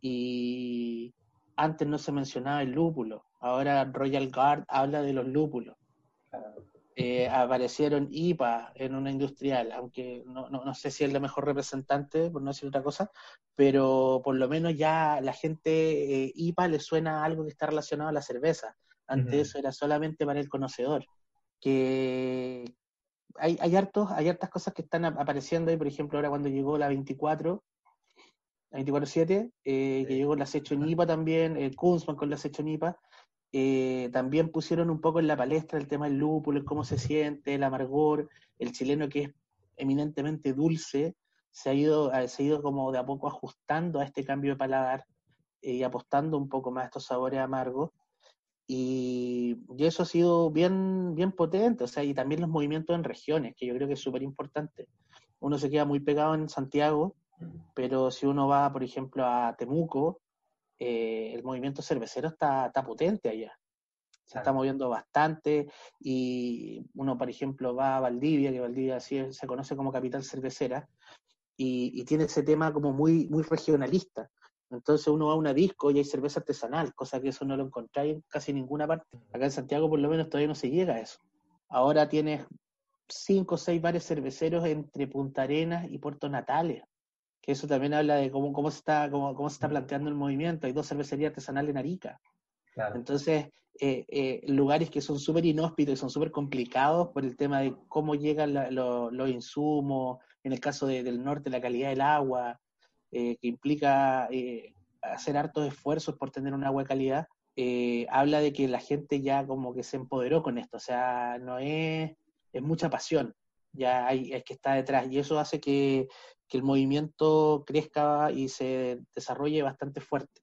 [0.00, 1.14] y
[1.56, 5.76] antes no se mencionaba el lúpulo Ahora Royal Guard habla de los lúpulos.
[7.00, 12.28] Eh, aparecieron IPA en una industrial, aunque no, no, sé si es la mejor representante,
[12.28, 13.12] por no decir otra cosa,
[13.54, 18.10] pero por lo menos ya la gente eh, IPA le suena algo que está relacionado
[18.10, 18.76] a la cerveza.
[19.06, 21.06] Antes eso era solamente para el conocedor.
[21.60, 22.64] Que
[23.36, 26.78] hay, hay, hartos, hay hartas cosas que están apareciendo ahí, por ejemplo, ahora cuando llegó
[26.78, 27.62] la 24,
[28.70, 32.98] la 24-7, eh, que llegó la Secho IPA también, el Kunzman con la Secho IPA,
[33.52, 36.98] eh, también pusieron un poco en la palestra el tema del lúpulo, el cómo se
[36.98, 39.30] siente, el amargor, el chileno que es
[39.76, 41.16] eminentemente dulce,
[41.50, 44.52] se ha ido, eh, se ha ido como de a poco ajustando a este cambio
[44.52, 45.04] de paladar
[45.62, 47.90] eh, y apostando un poco más a estos sabores amargos.
[48.66, 53.54] Y, eso ha sido bien, bien potente, o sea, y también los movimientos en regiones,
[53.56, 54.88] que yo creo que es súper importante.
[55.40, 57.16] Uno se queda muy pegado en Santiago,
[57.74, 60.20] pero si uno va, por ejemplo, a Temuco,
[60.78, 63.52] eh, el movimiento cervecero está, está potente allá.
[64.24, 69.74] Se está moviendo bastante y uno, por ejemplo, va a Valdivia, que Valdivia se conoce
[69.74, 70.86] como capital cervecera,
[71.58, 74.30] y, tiene ese tema como muy, muy regionalista.
[74.70, 77.64] Entonces uno va a una disco y hay cerveza artesanal, cosa que eso no lo
[77.64, 79.18] encontráis en casi ninguna parte.
[79.32, 81.18] Acá en Santiago por lo menos todavía no se llega a eso.
[81.68, 82.46] Ahora tienes
[83.08, 86.82] cinco o seis bares cerveceros entre Punta Arenas y Puerto Natales
[87.40, 90.14] que eso también habla de cómo, cómo, se, está, cómo, cómo se está planteando el
[90.14, 90.66] movimiento.
[90.66, 92.20] Hay dos cervecerías artesanales en Arica.
[92.94, 93.48] Entonces,
[93.80, 97.74] eh, eh, lugares que son súper inhóspitos y son súper complicados por el tema de
[97.88, 102.60] cómo llegan los insumos, en el caso del norte, la calidad del agua,
[103.12, 104.28] eh, que implica
[105.02, 107.26] hacer hartos esfuerzos por tener un agua de calidad,
[108.10, 111.58] habla de que la gente ya como que se empoderó con esto, o sea, no
[111.58, 112.12] es,
[112.52, 113.34] es mucha pasión.
[113.72, 116.08] ya hay, es que está detrás, y eso hace que,
[116.48, 120.40] que el movimiento crezca y se desarrolle bastante fuerte.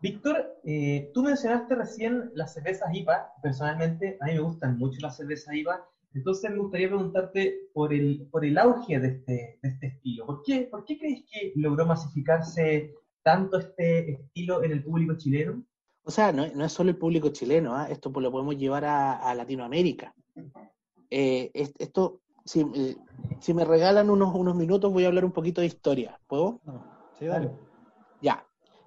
[0.00, 3.32] Víctor, eh, tú mencionaste recién las cervezas IPA.
[3.42, 5.82] Personalmente, a mí me gustan mucho las cervezas IPA.
[6.12, 10.26] Entonces, me gustaría preguntarte por el, por el auge de este, de este estilo.
[10.26, 15.64] ¿Por qué, ¿Por qué crees que logró masificarse tanto este estilo en el público chileno?
[16.04, 17.88] O sea, no, no es solo el público chileno, ¿ah?
[17.90, 20.14] esto lo podemos llevar a, a Latinoamérica.
[21.10, 22.96] Eh, esto, si, eh,
[23.40, 26.20] si, me regalan unos, unos minutos, voy a hablar un poquito de historia.
[26.26, 26.60] ¿Puedo?
[27.18, 27.50] Sí, dale.
[28.20, 28.46] Ya.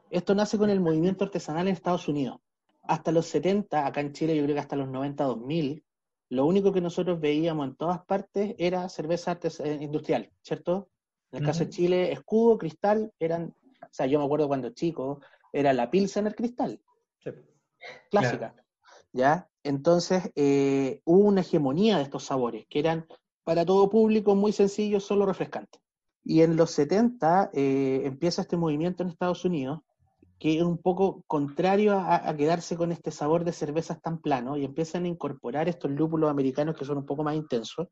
[0.09, 2.39] Esto nace con el movimiento artesanal en Estados Unidos.
[2.83, 5.83] Hasta los 70, acá en Chile, yo creo que hasta los 90, 2000,
[6.29, 10.89] lo único que nosotros veíamos en todas partes era cerveza eh, industrial, ¿cierto?
[11.31, 15.21] En el caso de Chile, escudo, cristal, eran, o sea, yo me acuerdo cuando chico,
[15.51, 16.81] era la Pilsener cristal,
[17.19, 17.31] sí.
[18.09, 18.55] clásica,
[19.11, 19.49] ¿ya?
[19.63, 23.07] Entonces, eh, hubo una hegemonía de estos sabores, que eran
[23.47, 25.81] para todo público muy sencillos, solo refrescantes.
[26.21, 29.79] Y en los 70 eh, empieza este movimiento en Estados Unidos,
[30.37, 34.65] que es un poco contrario a, quedarse con este sabor de cervezas tan plano y
[34.65, 37.87] empiezan a incorporar estos lúpulos americanos que son un poco más intensos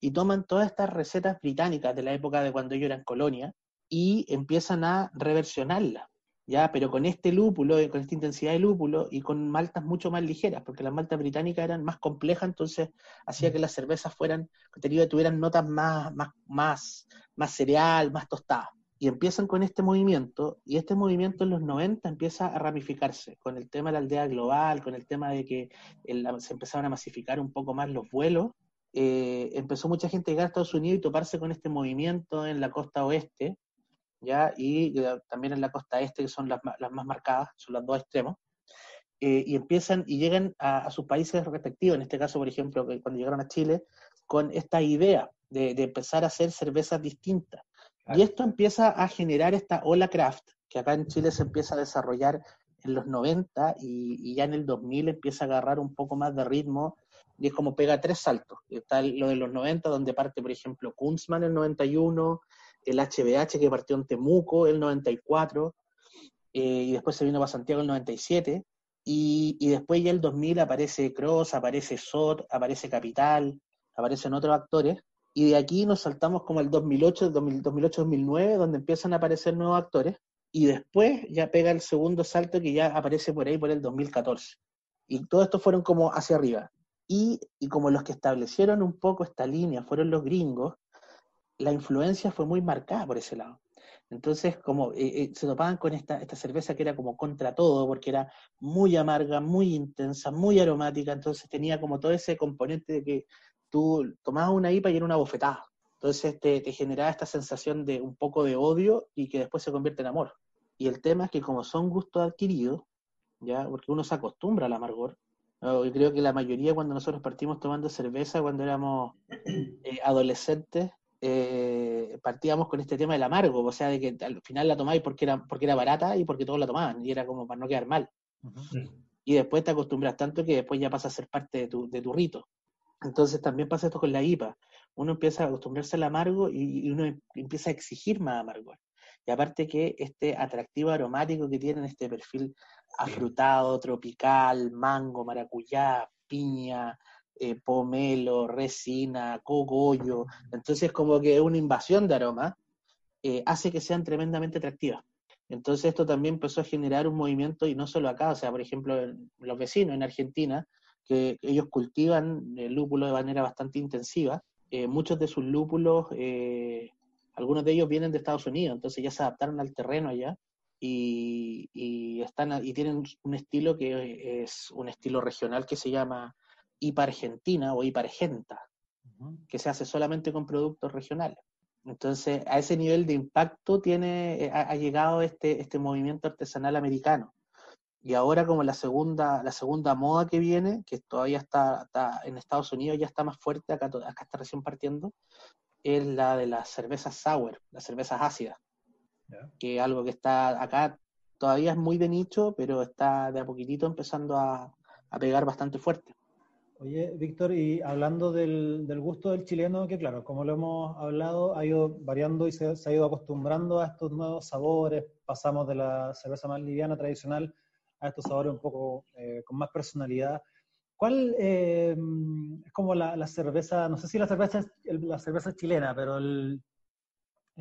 [0.00, 3.52] y toman todas estas recetas británicas de la época de cuando ellos eran colonia
[3.86, 6.08] y empiezan a reversionarlas,
[6.50, 6.72] ¿ya?
[6.72, 10.62] Pero con este lúpulo, con esta intensidad de lúpulo y con maltas mucho más ligeras,
[10.64, 12.90] porque las maltas británicas eran más complejas, entonces
[13.24, 14.50] hacía que las cervezas fueran,
[15.08, 18.68] tuvieran notas más, más, más, más cereal, más tostadas.
[18.98, 23.56] Y empiezan con este movimiento, y este movimiento en los 90 empieza a ramificarse con
[23.56, 25.68] el tema de la aldea global, con el tema de que
[26.38, 28.50] se empezaron a masificar un poco más los vuelos,
[28.92, 32.60] eh, empezó mucha gente a llegar a Estados Unidos y toparse con este movimiento en
[32.60, 33.56] la costa oeste,
[34.20, 34.52] ¿ya?
[34.56, 37.98] y eh, también en la costa este, que son las, más marcadas, son los dos
[38.00, 38.36] extremos,
[39.20, 43.18] eh, y empiezan y llegan a, sus países respectivos, en este caso, por ejemplo, cuando
[43.18, 43.84] llegaron a Chile,
[44.26, 47.62] con esta idea de, de empezar a hacer cervezas distintas
[48.14, 51.78] y esto empieza a generar esta ola craft, que acá en Chile se empieza a
[51.78, 52.42] desarrollar
[52.82, 56.44] en los 90 y, ya en el 2000 empieza a agarrar un poco más de
[56.44, 56.96] ritmo
[57.38, 58.58] y es como pega tres saltos.
[58.68, 62.40] Está lo de los 90, donde parte, por ejemplo, Kunzman en el 91,
[62.84, 65.74] el HBH que partió en Temuco el 94,
[66.52, 68.64] eh, y después se vino para Santiago el 97,
[69.04, 73.60] y, y después ya el 2000 aparece Cross, aparece SOT, aparece Capital,
[73.94, 79.16] aparecen otros actores, y de aquí nos saltamos como el 2008, 2008-2009, donde empiezan a
[79.16, 80.16] aparecer nuevos actores,
[80.52, 84.56] y después ya pega el segundo salto que ya aparece por ahí por el 2014.
[85.06, 86.72] Y todo esto fueron como hacia arriba.
[87.06, 90.74] Y, y como los que establecieron un poco esta línea fueron los gringos,
[91.60, 93.60] la influencia fue muy marcada por ese lado.
[94.10, 97.86] Entonces, como eh, eh, se topaban con esta, esta cerveza que era como contra todo,
[97.86, 103.04] porque era muy amarga, muy intensa, muy aromática, entonces tenía como todo ese componente de
[103.04, 103.26] que
[103.70, 105.64] tú tomabas una IPA y era una bofetada.
[105.94, 110.02] Entonces te, generaba esta sensación de un poco de odio y que después se convierte
[110.02, 110.32] en amor.
[110.76, 112.82] Y el tema es que como son gustos adquiridos,
[113.38, 115.18] ya porque uno se acostumbra al amargor,
[115.62, 122.18] yo creo que la mayoría cuando nosotros partimos tomando cerveza cuando éramos eh, adolescentes, eh,
[122.22, 125.26] partíamos con este tema del amargo, o sea, de que al final la tomáis porque
[125.26, 127.86] era, porque era barata y porque todos la tomaban, y era como para no quedar
[127.86, 128.08] mal.
[129.24, 132.00] Y después te acostumbras tanto que después ya pasa a ser parte de tu, de
[132.00, 132.48] tu rito.
[133.02, 134.56] Entonces también pasa esto con la IPA.
[134.94, 138.78] Uno empieza a acostumbrarse al amargo y, uno em, empieza a exigir más amargor.
[139.26, 142.54] Y aparte que este atractivo aromático que tienen este perfil
[142.98, 146.98] afrutado, tropical, mango, maracuyá, piña,
[147.42, 152.58] eh, pomelo, resina, cogollo, entonces como que una invasión de aroma,
[153.22, 155.02] eh, hace que sean tremendamente atractivas.
[155.48, 158.60] Entonces esto también empezó a generar un movimiento, y no solo acá, o sea, por
[158.60, 158.94] ejemplo,
[159.38, 160.68] los vecinos en Argentina,
[161.06, 164.42] que ellos cultivan el lúpulo de manera bastante intensiva.
[164.70, 166.08] Eh, muchos de sus lúpulos,
[167.32, 170.36] algunos de ellos vienen de Estados Unidos, entonces ya se adaptaron al terreno allá
[170.78, 176.36] y, están, y tienen un estilo que es un estilo regional que se llama
[176.80, 178.68] IPA Argentina o IPA Argenta,
[179.48, 181.38] que se hace solamente con productos regionales.
[181.84, 187.34] Entonces, a ese nivel de impacto tiene, eh, ha, llegado este, este movimiento artesanal americano.
[188.02, 191.88] Y ahora como la segunda, la segunda moda que viene, que todavía está,
[192.24, 195.12] en Estados Unidos, ya está más fuerte, acá, acá está recién partiendo,
[195.82, 198.58] es la de las cervezas sour, las cervezas ácidas.
[199.58, 200.98] Que es algo que está acá
[201.40, 204.72] todavía es muy de nicho, pero está de a poquitito empezando a,
[205.18, 206.14] pegar bastante fuerte.
[206.82, 211.66] Oye, Víctor, y hablando del, gusto del chileno, que claro, como lo hemos hablado, ha
[211.66, 215.04] ido variando y se, se, ha ido acostumbrando a estos nuevos sabores.
[215.26, 217.54] Pasamos de la cerveza más liviana tradicional
[218.00, 220.40] a estos sabores un poco eh, con más personalidad.
[220.96, 221.94] ¿Cuál eh,
[222.64, 226.18] es como la, cerveza, no sé si la cerveza es la cerveza chilena, pero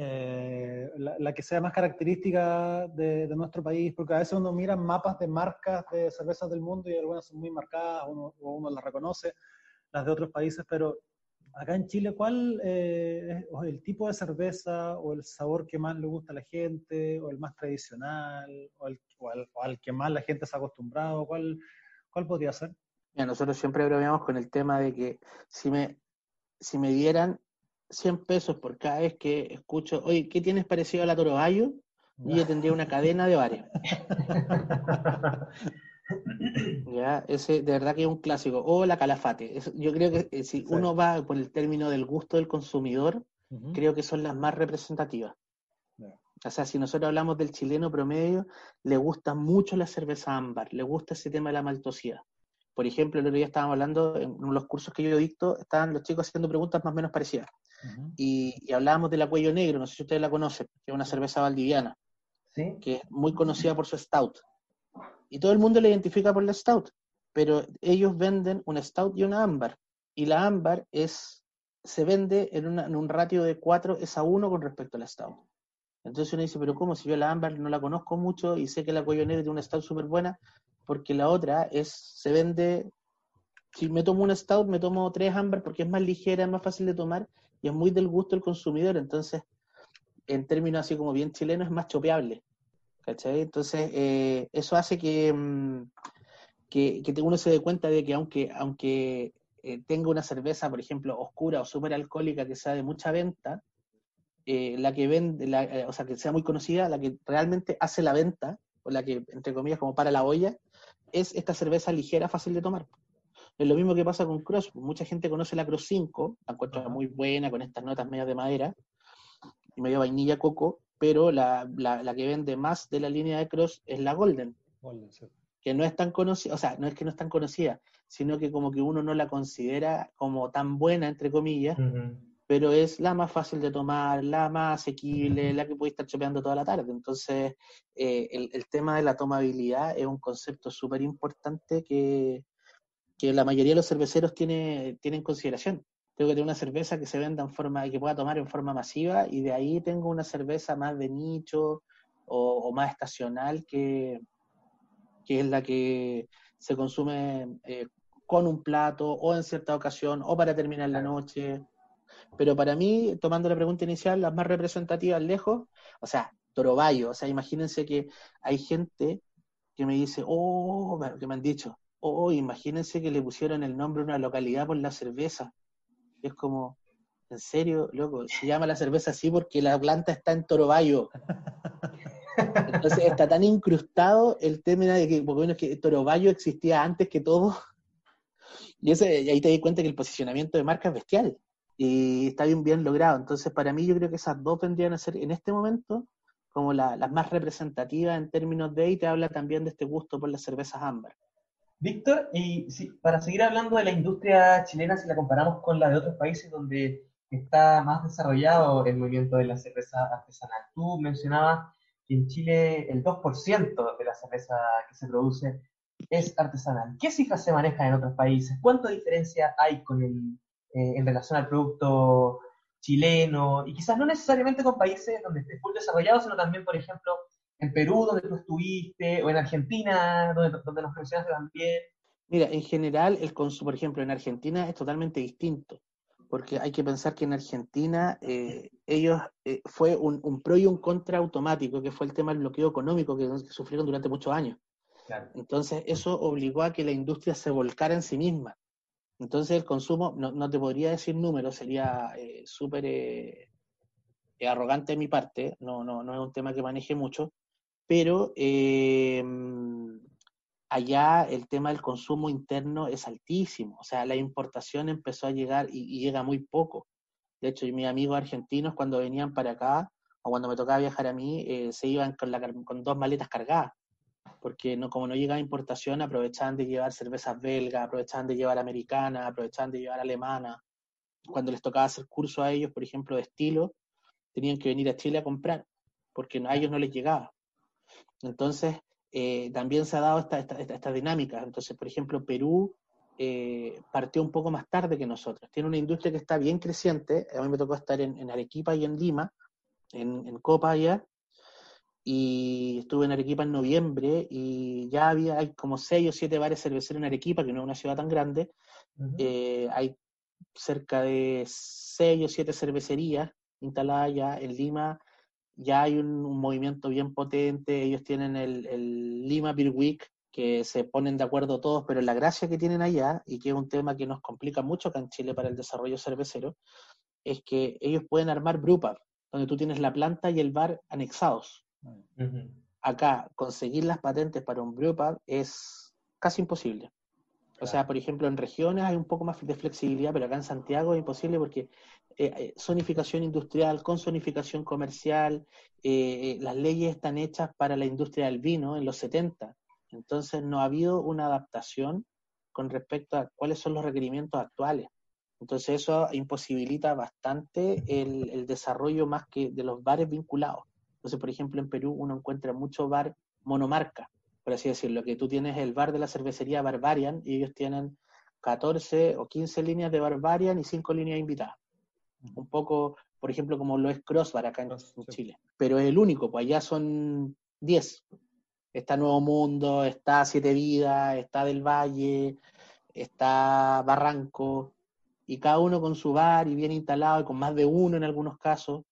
[0.01, 3.93] eh, la, que sea más característica de, nuestro país?
[3.93, 7.37] Porque a veces uno mira mapas de marcas de cervezas del mundo y algunas son
[7.37, 9.33] muy marcadas, uno, uno las reconoce,
[9.91, 10.99] las de otros países, pero
[11.53, 15.97] acá en Chile, ¿cuál eh, es el tipo de cerveza o el sabor que más
[15.97, 19.01] le gusta a la gente, o el más tradicional, o, el,
[19.61, 21.25] al, que más la gente se ha acostumbrado?
[21.25, 21.59] ¿Cuál,
[22.09, 22.73] cuál podría ser?
[23.15, 25.19] nosotros siempre bromeamos con el tema de que
[25.49, 25.99] si me,
[26.57, 27.37] si me dieran
[27.89, 31.73] 100 pesos por cada vez que escucho, oye, ¿qué tienes parecido a la Toro Bayo?
[32.25, 33.63] Y yo tendría una cadena de bares.
[36.93, 38.61] ya, ese de verdad que es un clásico.
[38.65, 39.61] O la calafate.
[39.75, 43.23] yo creo que eh, si uno va por el término del gusto del consumidor,
[43.73, 45.33] creo que son las más representativas.
[46.45, 48.47] O sea, si nosotros hablamos del chileno promedio,
[48.83, 52.21] le gusta mucho la cerveza ámbar, le gusta ese tema de la maltosidad.
[52.79, 56.01] Por ejemplo, el otro día estábamos hablando, en los cursos que yo dicto, estaban los
[56.01, 57.49] chicos haciendo preguntas más o menos parecidas.
[58.15, 61.03] y, hablábamos de la Cuello Negro, no sé si ustedes la conocen, que es una
[61.03, 61.97] cerveza valdiviana,
[62.53, 64.39] que es muy conocida por su stout.
[65.27, 66.89] Y todo el mundo la identifica por la stout,
[67.33, 69.77] pero ellos venden una stout y una ámbar.
[70.15, 71.43] Y la ámbar es,
[71.83, 75.07] se vende en, en un ratio de 4 es a 1 con respecto a la
[75.07, 75.35] stout.
[76.05, 76.95] Entonces uno dice, pero ¿cómo?
[76.95, 79.51] Si yo la ámbar no la conozco mucho y sé que la Cuello Negro tiene
[79.51, 80.39] una stout súper buena,
[80.89, 82.89] porque la otra es, se vende,
[83.75, 86.63] si me tomo una stout, me tomo tres ámbar porque es más ligera, es más
[86.63, 87.27] fácil de tomar
[87.61, 89.43] y es muy del gusto del consumidor, entonces,
[90.25, 92.41] en términos así como bien chilenos, es más chopeable.
[93.05, 93.41] ¿Cachai?
[93.41, 95.91] Entonces, eh, eso hace que, mm,
[96.71, 100.79] que, que, uno se dé cuenta de que aunque, aunque eh, tenga una cerveza, por
[100.79, 103.61] ejemplo, oscura o súper alcohólica que sea de mucha venta,
[104.47, 108.01] eh, la que vende, la, o sea, que sea muy conocida, la que realmente hace
[108.01, 110.57] la venta, o la que, entre comillas, como para la olla,
[111.13, 112.87] es esta cerveza ligera, fácil de tomar.
[113.57, 114.73] Es lo mismo que pasa con Cross.
[114.75, 118.35] Mucha gente conoce la Cross 5, la encuentra muy buena, con estas notas medias de
[118.35, 118.75] madera
[119.75, 123.81] y medio vainilla coco, pero la, la, que vende más de la línea de Cross
[123.85, 124.55] es la Golden.
[125.61, 128.39] Que no es tan conocida, o sea, no es que no es tan conocida, sino
[128.39, 131.77] que como que uno no la considera como tan buena, entre comillas,
[132.49, 136.41] pero es la más fácil de tomar, la más asequible, la que puede estar chopeando
[136.41, 136.91] toda la tarde.
[136.91, 137.53] Entonces,
[137.93, 142.43] eh, el, tema de la tomabilidad es un concepto súper importante que,
[143.21, 145.85] la mayoría de los cerveceros tiene, tienen en consideración.
[146.15, 148.73] Tengo que tener una cerveza que se venda en forma, que pueda tomar en forma
[148.73, 151.83] masiva, y de ahí tengo una cerveza más de nicho
[152.25, 154.21] o, más estacional que,
[155.23, 156.27] que es la que
[156.57, 157.85] se consume eh,
[158.25, 161.63] con un plato o en cierta ocasión o para terminar la noche.
[162.37, 165.67] Pero para mí, tomando la pregunta inicial, las más representativas lejos,
[165.99, 168.09] o sea, Torobayo, o sea, imagínense que
[168.41, 169.21] hay gente
[169.75, 174.01] que me dice, oh, que me han dicho, oh, imagínense que le pusieron el nombre
[174.01, 175.53] a una localidad por la cerveza.
[176.21, 176.77] es como,
[177.29, 181.09] en serio, loco, se llama la cerveza así porque la planta está en Torobayo.
[182.73, 187.21] Entonces está tan incrustado el tema de que, porque bueno, que Torobayo existía antes que
[187.21, 187.57] todo.
[188.81, 191.37] Y, ese, y ahí te das cuenta que el posicionamiento de marca es bestial
[191.81, 193.15] y está bien, bien logrado.
[193.15, 196.05] Entonces, para mí, yo creo que esas dos vendrían a ser en este momento
[196.49, 200.27] como las más representativas en términos de, y te habla también de este gusto por
[200.27, 201.15] las cervezas ámbar.
[201.79, 202.67] Víctor, y
[203.01, 206.51] para seguir hablando de la industria chilena, si la comparamos con la de otros países
[206.51, 207.01] donde
[207.31, 211.73] está más desarrollado el movimiento de la cerveza artesanal, tú mencionabas
[212.05, 214.55] que en Chile el 2% de la cerveza
[214.89, 215.61] que se produce
[216.09, 216.97] es artesanal.
[216.99, 218.57] ¿Qué cifras se manejan en otros países?
[218.61, 220.37] ¿Cuánta diferencia hay con el
[220.73, 222.39] eh, en relación al producto
[222.81, 227.13] chileno, y quizás no necesariamente con países donde esté muy desarrollado, sino también, por ejemplo,
[227.59, 231.81] en Perú, donde tú estuviste, o en Argentina, donde, donde nos mencionaste también.
[232.27, 235.81] Mira, en general, el consumo, por ejemplo, en Argentina es totalmente distinto,
[236.29, 240.77] porque hay que pensar que en Argentina eh, ellos eh, fue un, pro y un
[240.77, 244.57] contra automático, que fue el tema del bloqueo económico que, sufrieron durante muchos años.
[245.33, 248.55] Entonces, eso obligó a que la industria se volcara en sí misma.
[249.19, 253.49] Entonces el consumo, no, te podría decir números, sería eh, súper eh,
[254.47, 257.33] arrogante de mi parte, no, no, no es un tema que maneje mucho,
[257.85, 259.21] pero eh,
[260.69, 265.67] allá el tema del consumo interno es altísimo, o sea, la importación empezó a llegar
[265.69, 266.87] y, llega muy poco.
[267.41, 269.91] De hecho, mis amigos argentinos cuando venían para acá,
[270.21, 273.71] o cuando me tocaba viajar a mí, se iban con, la, con dos maletas cargadas
[274.41, 279.25] porque no, como no llegaba importación, aprovechaban de llevar cervezas belgas, aprovechaban de llevar americanas,
[279.25, 280.57] aprovechaban de llevar alemanas.
[281.25, 283.75] Cuando les tocaba hacer curso a ellos, por ejemplo, de estilo,
[284.33, 285.65] tenían que venir a Chile a comprar,
[286.13, 287.33] porque a ellos no les llegaba.
[288.21, 288.77] Entonces,
[289.11, 291.41] eh, también se ha dado esta, esta, esta, dinámica.
[291.41, 292.75] Entonces, por ejemplo, Perú
[293.17, 295.49] eh, partió un poco más tarde que nosotros.
[295.51, 297.27] Tiene una industria que está bien creciente.
[297.37, 299.33] A mí me tocó estar en, Arequipa y en Lima,
[299.91, 301.03] en, en, Copa allá,
[302.11, 306.59] y estuve en Arequipa en noviembre y ya había hay como seis o siete bares
[306.59, 308.49] cerveceros en Arequipa, que no es una ciudad tan grande.
[309.19, 309.95] Eh, hay
[310.55, 313.29] cerca de seis o siete cervecerías
[313.61, 314.99] instaladas ya en Lima.
[315.55, 317.83] Ya hay un, movimiento bien potente.
[317.83, 322.15] Ellos tienen el, el Lima Beer Week, que se ponen de acuerdo todos, pero la
[322.15, 325.09] gracia que tienen allá, y que es un tema que nos complica mucho acá en
[325.09, 326.57] Chile para el desarrollo cervecero,
[327.23, 328.97] es que ellos pueden armar brewpub,
[329.31, 331.68] donde tú tienes la planta y el bar anexados.
[332.81, 336.91] Acá, conseguir las patentes para un brewpub es casi imposible.
[337.61, 340.43] O sea, por ejemplo, en regiones hay un poco más de flexibilidad, pero acá en
[340.43, 341.69] Santiago es imposible porque
[342.17, 345.45] eh, eh zonificación industrial, con zonificación comercial,
[345.83, 349.55] eh, eh, las leyes están hechas para la industria del vino en los 70
[349.91, 352.05] entonces no ha habido una adaptación
[352.51, 354.87] con respecto a cuáles son los requerimientos actuales.
[355.39, 360.63] Entonces eso imposibilita bastante el, desarrollo más que de los bares vinculados.
[360.99, 364.09] Entonces, por ejemplo, en Perú uno encuentra mucho bar monomarca,
[364.43, 367.97] por así decirlo, que tú tienes el bar de la cervecería Barbarian y ellos tienen
[368.41, 371.55] 14 o 15 líneas de Barbarian y 5 líneas invitadas.
[372.35, 374.71] Un poco, por ejemplo, como lo es Crossbar acá en,
[375.09, 375.37] Chile.
[375.55, 378.03] Pero es el único, pues allá son 10
[378.73, 382.37] está Nuevo Mundo, está Siete Vidas, está Del Valle,
[382.93, 384.73] está Barranco,
[385.25, 388.03] y cada uno con su bar y bien instalado y con más de uno en
[388.03, 388.83] algunos casos.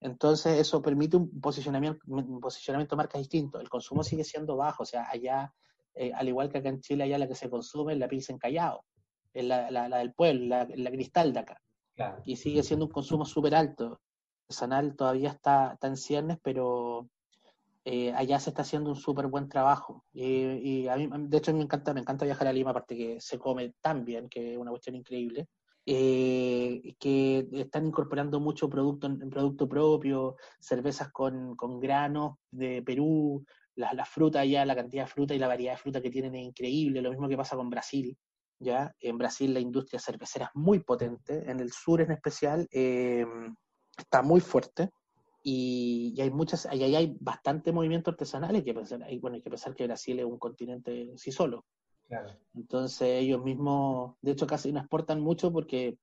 [0.00, 3.60] Entonces eso permite un posicionamiento, un posicionamiento de marcas distinto.
[3.60, 5.52] El consumo sigue siendo bajo, o sea, allá,
[5.94, 8.32] eh, al igual que acá en Chile, allá la que se consume es la pizza
[8.32, 8.84] en Callao,
[9.34, 11.60] es la, la, del pueblo, la, la, cristal de acá.
[12.24, 14.00] Y sigue siendo un consumo súper alto.
[14.48, 17.06] El sanal todavía está, está en ciernes, pero
[17.84, 20.04] eh, allá se está haciendo un súper buen trabajo.
[20.14, 23.38] y a mí, de hecho, me encanta, me encanta viajar a Lima, aparte que se
[23.38, 25.46] come tan bien, que es una cuestión increíble.
[25.86, 33.44] Eh, que están incorporando mucho producto en, producto propio, cervezas con, con granos de Perú,
[33.74, 36.34] la, la, fruta allá, la cantidad de fruta y la variedad de fruta que tienen
[36.34, 38.16] es increíble, lo mismo que pasa con Brasil.
[38.60, 38.94] ¿ya?
[39.00, 43.26] En Brasil la industria cervecera es muy potente, en el sur en especial eh,
[43.96, 44.90] está muy fuerte
[45.42, 49.50] y, hay muchas, ahí hay, bastante movimiento artesanal, hay que pensar, hay, bueno, hay que
[49.50, 51.64] pensar que Brasil es un continente sí solo.
[52.54, 55.98] Entonces ellos mismos, de hecho casi no exportan mucho porque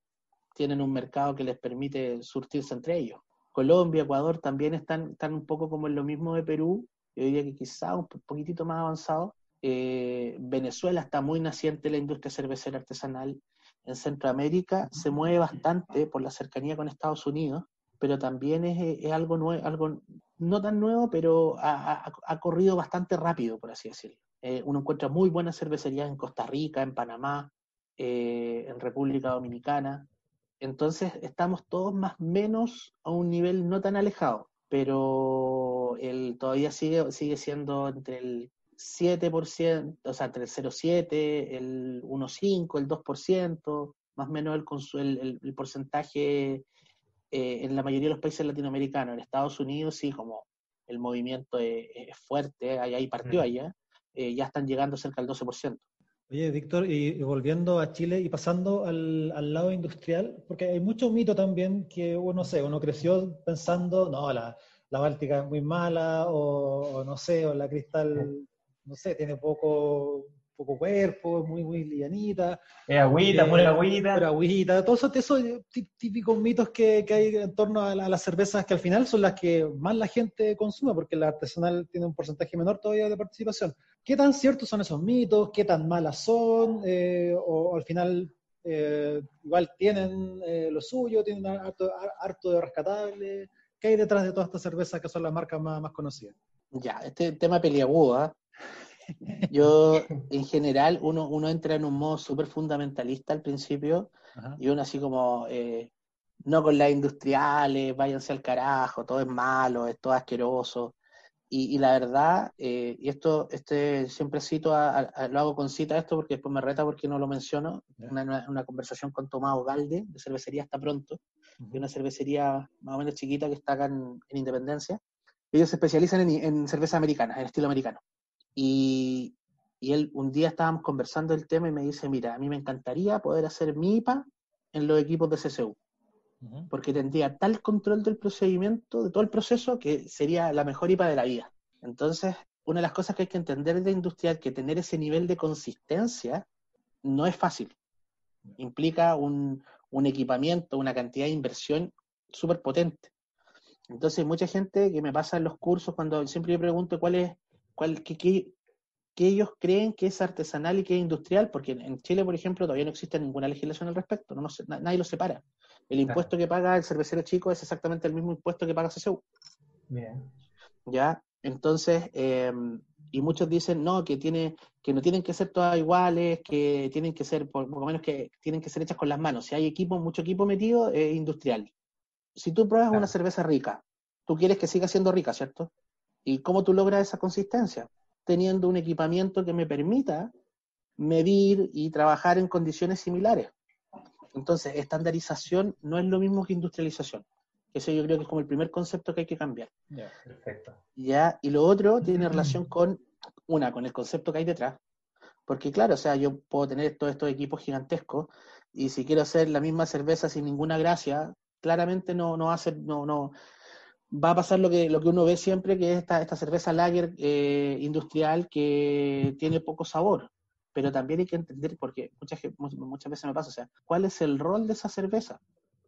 [0.55, 3.19] tienen un mercado que les permite surtirse entre ellos.
[3.51, 7.43] Colombia, Ecuador también están, están un poco como en lo mismo de Perú, yo diría
[7.43, 9.33] que quizá un poquitito más avanzado.
[9.61, 13.41] Eh, Venezuela está muy naciente la industria cervecera artesanal.
[13.85, 17.63] En Centroamérica se mueve bastante por la cercanía con Estados Unidos
[17.99, 20.01] pero también es, es algo nuevo, algo
[20.37, 24.17] no tan nuevo, pero ha, corrido bastante rápido, por así decirlo.
[24.41, 27.51] Eh, uno encuentra muy buenas cervecerías en Costa Rica, en Panamá,
[27.97, 30.07] eh, en República Dominicana.
[30.59, 36.71] Entonces estamos todos más o menos a un nivel no tan alejado, pero el, todavía
[36.71, 41.07] sigue, sigue siendo entre el 7%, o sea, entre el 0,7,
[41.57, 44.63] el 1,5, el 2%, más o menos
[44.93, 46.63] el, el, el porcentaje
[47.29, 49.13] eh, en la mayoría de los países latinoamericanos.
[49.13, 50.45] En Estados Unidos sí, como
[50.87, 53.75] el movimiento es, fuerte, allá y partió allá,
[54.17, 55.77] eh, ya están llegando cerca del 12%.
[56.29, 61.09] Oye, Víctor, y, volviendo a Chile y pasando al, al, lado industrial, porque hay mucho
[61.09, 64.57] mito también que uno sé, uno creció pensando, no, la,
[64.89, 68.45] la Báltica es muy mala, o, o, no sé, o la Cristal,
[68.83, 70.25] no sé, tiene poco,
[70.57, 72.59] poco cuerpo, muy, muy lianita.
[72.87, 74.15] Es agüita, muy agüita.
[74.15, 75.41] Pero agüita, todos esos,
[75.97, 79.39] típicos mitos que, que, hay en torno a, las cervezas que al final son las
[79.39, 83.73] que más la gente consume, porque la artesanal tiene un porcentaje menor todavía de participación.
[84.03, 85.51] ¿Qué tan ciertos son esos mitos?
[85.53, 86.81] ¿Qué tan malas son?
[86.85, 88.33] Eh, o, al final
[88.63, 93.49] eh, igual tienen eh, lo suyo, tienen harto, harto de rescatable.
[93.79, 96.35] ¿Qué hay detrás de todas estas cervezas que son las marcas más, más conocidas?
[96.71, 98.33] Ya, este tema peliagudo, ¿ah?
[99.51, 104.11] Yo, en general, uno, uno entra en un modo súper fundamentalista al principio
[104.59, 105.91] y uno así como, eh,
[106.43, 110.95] no con las industriales, váyanse al carajo, todo es malo, es todo asqueroso.
[111.49, 116.35] Y, la verdad, eh, y esto este siempre cito, lo hago con cita esto porque
[116.35, 120.63] después me reta porque no lo menciono, una, una, conversación con Tomás Galde, de cervecería
[120.63, 121.21] Hasta Pronto,
[121.57, 124.99] de una cervecería más o menos chiquita que está acá en, Independencia.
[125.49, 128.01] Ellos se especializan en, en cerveza americana, en estilo americano.
[128.59, 129.35] Y,
[129.81, 133.19] él, un día estábamos conversando el tema y me dice, mira, a mí me encantaría
[133.19, 134.25] poder hacer mi IPA
[134.73, 135.77] en los equipos de CCU,
[136.67, 141.09] porque tendría tal control del procedimiento, de todo el proceso, que sería la mejor IPA
[141.09, 141.53] de la vida.
[141.83, 142.35] Entonces,
[142.65, 145.37] una de las cosas que hay que entender de industrial, que tener ese nivel de
[145.37, 146.47] consistencia
[147.03, 147.77] no es fácil.
[148.57, 151.93] Implica un, un equipamiento, una cantidad de inversión
[152.31, 153.11] súper potente.
[153.87, 157.31] Entonces, mucha gente que me pasa en los cursos, cuando siempre yo pregunto cuál es,
[157.77, 158.53] cuál, qué, qué,
[159.15, 162.85] ellos creen que es artesanal y que es industrial, porque en Chile, por ejemplo, todavía
[162.85, 164.47] no existe ninguna legislación al respecto, no,
[164.79, 165.43] nadie lo separa.
[165.87, 169.21] El impuesto que paga el cervecero chico es exactamente el mismo impuesto que paga CCU.
[169.89, 170.29] Bien.
[170.85, 171.21] ¿Ya?
[171.43, 172.51] Entonces, eh,
[173.11, 177.13] y muchos dicen, no, que, tiene, que no tienen que ser todas iguales, que tienen
[177.13, 179.45] que ser, por, lo menos que tienen que ser hechas con las manos.
[179.45, 181.71] Si hay equipo, mucho equipo metido, es industrial.
[182.35, 183.83] Si tú pruebas una cerveza rica,
[184.25, 185.71] tú quieres que siga siendo rica, ¿cierto?
[186.27, 187.87] ¿Y cómo tú logras esa consistencia?
[188.25, 190.29] Teniendo un equipamiento que me permita
[190.97, 193.49] medir y trabajar en condiciones similares.
[194.33, 197.25] Entonces, estandarización no es lo mismo que industrialización.
[197.73, 199.69] Eso yo creo que es como el primer concepto que hay que cambiar.
[199.87, 200.73] Ya, perfecto.
[200.97, 202.99] Ya, y lo otro tiene relación con,
[203.45, 204.75] una, con el concepto que hay detrás.
[205.45, 208.27] Porque claro, o sea, yo puedo tener todos estos equipos gigantescos
[208.73, 213.05] y si quiero hacer la misma cerveza sin ninguna gracia, claramente no, no ser, no,
[213.05, 213.31] no,
[214.11, 216.73] va a pasar lo que, lo que uno ve siempre, que es esta, esta cerveza
[216.73, 220.31] lager eh, industrial que tiene poco sabor.
[220.73, 224.21] Pero también hay que entender, porque muchas, muchas veces me pasa, o sea, ¿cuál es
[224.21, 225.39] el rol de esa cerveza?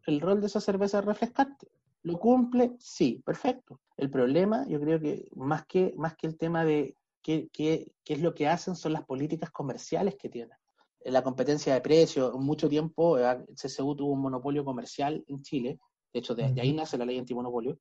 [0.08, 1.68] el rol de esa cerveza es refrescante.
[2.04, 2.76] ¿Lo cumple?
[2.80, 3.80] Sí, perfecto.
[3.98, 8.14] El problema, yo creo que más que, más que el tema de qué, qué, qué
[8.14, 10.58] es lo que hacen, son las políticas comerciales que tienen.
[11.06, 15.80] La competencia de precios, mucho tiempo el CSU tuvo un monopolio comercial en Chile,
[16.14, 17.78] de hecho de, ahí nace la ley antimonopolio,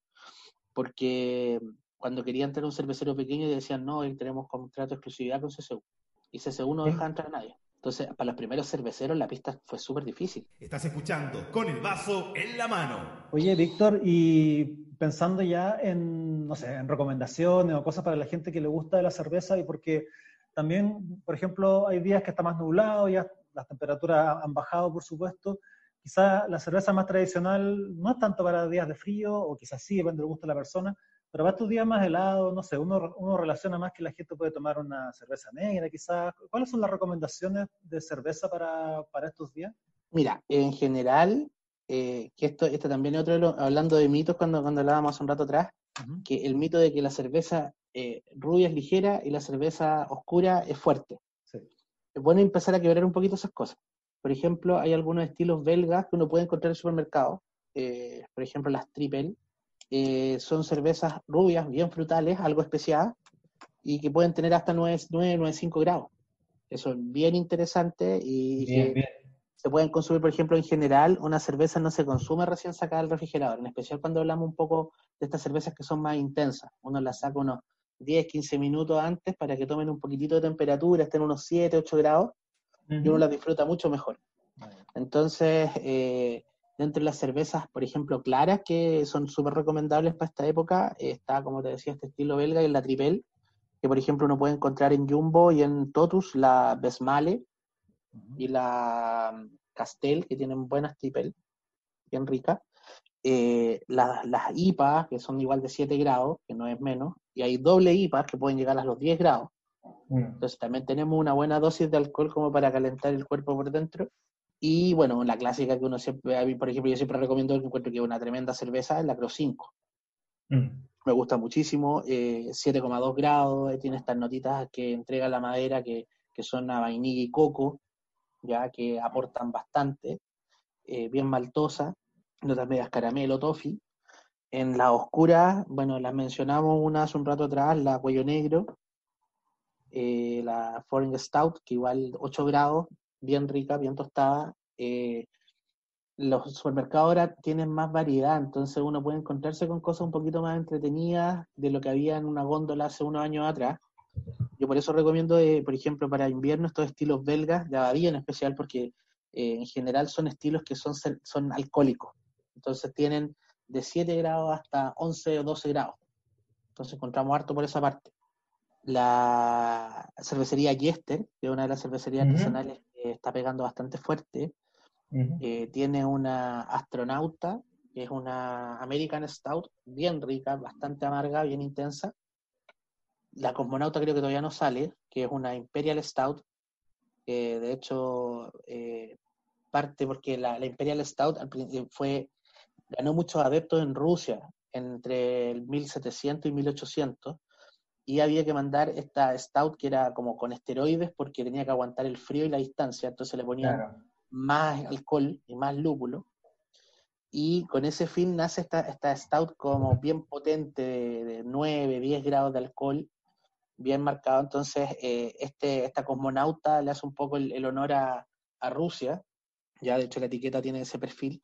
[0.72, 1.60] porque
[1.96, 5.82] cuando querían tener un cervecero pequeño decían, no, tenemos contrato de exclusividad con CSU,
[6.30, 7.56] y CSU no deja entrar a nadie.
[7.76, 10.46] Entonces, para los primeros cerveceros la pista fue súper difícil.
[10.58, 13.26] Estás escuchando con el vaso en la mano.
[13.30, 14.64] Oye, Víctor, y
[14.98, 19.00] pensando ya en, no sé, en recomendaciones o cosas para la gente que le gusta
[19.00, 20.06] la cerveza y porque
[20.54, 25.04] también, por ejemplo, hay días que está más nublado, ya las temperaturas han bajado, por
[25.04, 25.60] supuesto.
[26.08, 29.98] Quizás la cerveza más tradicional no es tanto para días de frío, o quizás sí,
[29.98, 30.96] depende del gusto de la persona,
[31.30, 34.34] pero va estos días más helados, no sé, uno, uno relaciona más que la gente
[34.34, 36.32] puede tomar una cerveza negra quizás.
[36.48, 39.74] ¿Cuáles son las recomendaciones de cerveza para, para estos días?
[40.10, 41.52] Mira, en general,
[41.88, 45.28] eh, que esto, esto también es otro, hablando de mitos cuando, cuando hablábamos hace un
[45.28, 45.68] rato atrás,
[46.24, 50.60] que el mito de que la cerveza eh, rubia es ligera y la cerveza oscura
[50.60, 51.18] es fuerte.
[51.44, 51.58] Sí.
[52.14, 53.76] Es bueno empezar a quebrar un poquito esas cosas.
[54.20, 57.42] Por ejemplo, hay algunos estilos belgas que uno puede encontrar en el supermercado,
[57.74, 59.34] eh, por ejemplo las triple,
[59.90, 63.14] eh, son cervezas rubias, bien frutales, algo especial,
[63.82, 66.08] y que pueden tener hasta 9, 9, 5 grados.
[66.68, 68.66] Eso es bien interesante y
[69.56, 73.10] se pueden consumir, por ejemplo, en general, una cerveza no se consume recién sacada del
[73.10, 76.70] refrigerador, en especial cuando hablamos un poco de estas cervezas que son más intensas.
[76.82, 77.58] Uno las saca unos
[77.98, 81.96] 10, 15 minutos antes para que tomen un poquitito de temperatura, estén unos 7, 8
[81.96, 82.30] grados,
[82.88, 84.18] y uno las disfruta mucho mejor.
[84.94, 86.44] Entonces, eh,
[86.78, 91.42] Dentro de las cervezas, por ejemplo, claras, que son súper recomendables para esta época, está,
[91.42, 93.24] como te decía, este estilo belga y la Tripel,
[93.82, 97.42] que por ejemplo uno puede encontrar en Jumbo y en Totus la Besmale
[98.36, 101.34] y la mm, Castel, que tienen buenas Tripel,
[102.12, 102.60] bien ricas.
[103.24, 104.24] Eh, las,
[104.54, 108.24] IPA, que son igual de 7 grados, que no es menos, y hay doble IPA
[108.24, 109.48] que pueden llegar a los 10 grados.
[110.08, 110.18] Mm.
[110.18, 114.08] Entonces también tenemos una buena dosis de alcohol como para calentar el cuerpo por dentro
[114.60, 118.00] y bueno, la clásica que uno siempre, por ejemplo, yo siempre recomiendo que encuentro que
[118.00, 119.72] una tremenda cerveza es la Cro 5.
[120.48, 120.66] Mm.
[121.06, 126.06] Me gusta muchísimo, 7,2 eh, grados, eh, tiene estas notitas que entrega la madera que,
[126.40, 127.80] son a vainilla y coco,
[128.42, 130.20] ya que aportan bastante,
[130.84, 131.94] eh, bien maltosa,
[132.42, 133.80] notas medias caramelo, toffee.
[134.52, 138.77] En la oscura, bueno, las mencionamos una hace un rato atrás, la cuello negro,
[139.92, 142.86] la Foreign Stout, que igual 8 grados,
[143.20, 144.54] bien rica, bien tostada.
[144.76, 145.26] Eh,
[146.16, 150.56] los supermercados ahora tienen más variedad, entonces uno puede encontrarse con cosas un poquito más
[150.56, 153.78] entretenidas de lo que había en una góndola hace unos años atrás.
[154.58, 158.16] Yo por eso recomiendo, eh, por ejemplo, para invierno estos estilos belgas, de abadía en
[158.16, 158.92] especial, porque
[159.32, 162.12] eh, en general son estilos que son, son alcohólicos.
[162.56, 163.36] Entonces tienen
[163.68, 165.94] de 7 grados hasta 11 o 12 grados.
[166.70, 168.10] Entonces encontramos harto por esa parte.
[168.88, 174.54] La cervecería Yester, que es una de las cervecerías artesanales está pegando bastante fuerte.
[175.10, 177.60] Eh, tiene una astronauta,
[177.92, 182.14] que es una American Stout, bien rica, bastante amarga, bien intensa.
[183.32, 186.42] La cosmonauta creo que todavía no sale, que es una Imperial Stout,
[187.26, 189.18] que de hecho eh,
[189.70, 191.36] parte porque la, Imperial Stout
[191.90, 192.30] fue,
[192.88, 194.40] ganó muchos adeptos en Rusia
[194.72, 197.36] entre el 1700 y 1800
[198.08, 202.06] y había que mandar esta stout que era como con esteroides porque tenía que aguantar
[202.06, 206.26] el frío y la distancia, entonces le ponían más alcohol y más lúpulo.
[207.30, 212.54] Y con ese fin nace esta, esta stout como bien potente de, 9, 10 grados
[212.54, 213.06] de alcohol,
[213.76, 214.40] bien marcado.
[214.40, 218.26] Entonces, eh, este, esta cosmonauta le hace un poco el, honor a,
[218.60, 219.22] a, Rusia,
[219.82, 221.42] ya de hecho la etiqueta tiene ese perfil.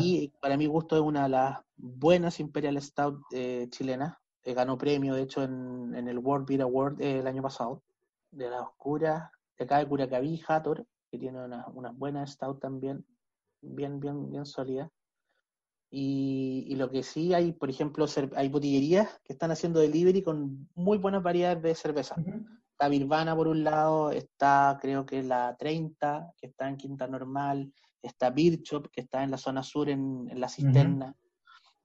[0.00, 4.16] Y para mi gusto es una de las buenas Imperial Stout eh, chilenas.
[4.46, 7.82] Eh, ganó premio, de hecho, en, en el World Beer Award el año pasado.
[8.30, 13.04] De la oscura, de acá de Curacaví, Hathor, que tiene unas una buenas Stout también
[13.60, 14.90] bien, bien, bien sólida.
[15.90, 20.98] Y, lo que sí hay, por ejemplo, hay botillerías que están haciendo delivery con muy
[20.98, 22.16] buenas variedades de cerveza.
[22.70, 27.72] Está Birvana por un lado, está creo que la 30, que está en Quinta Normal,
[28.02, 28.60] está Beer
[28.92, 31.25] que está en la zona sur, en, la cisterna, está eh,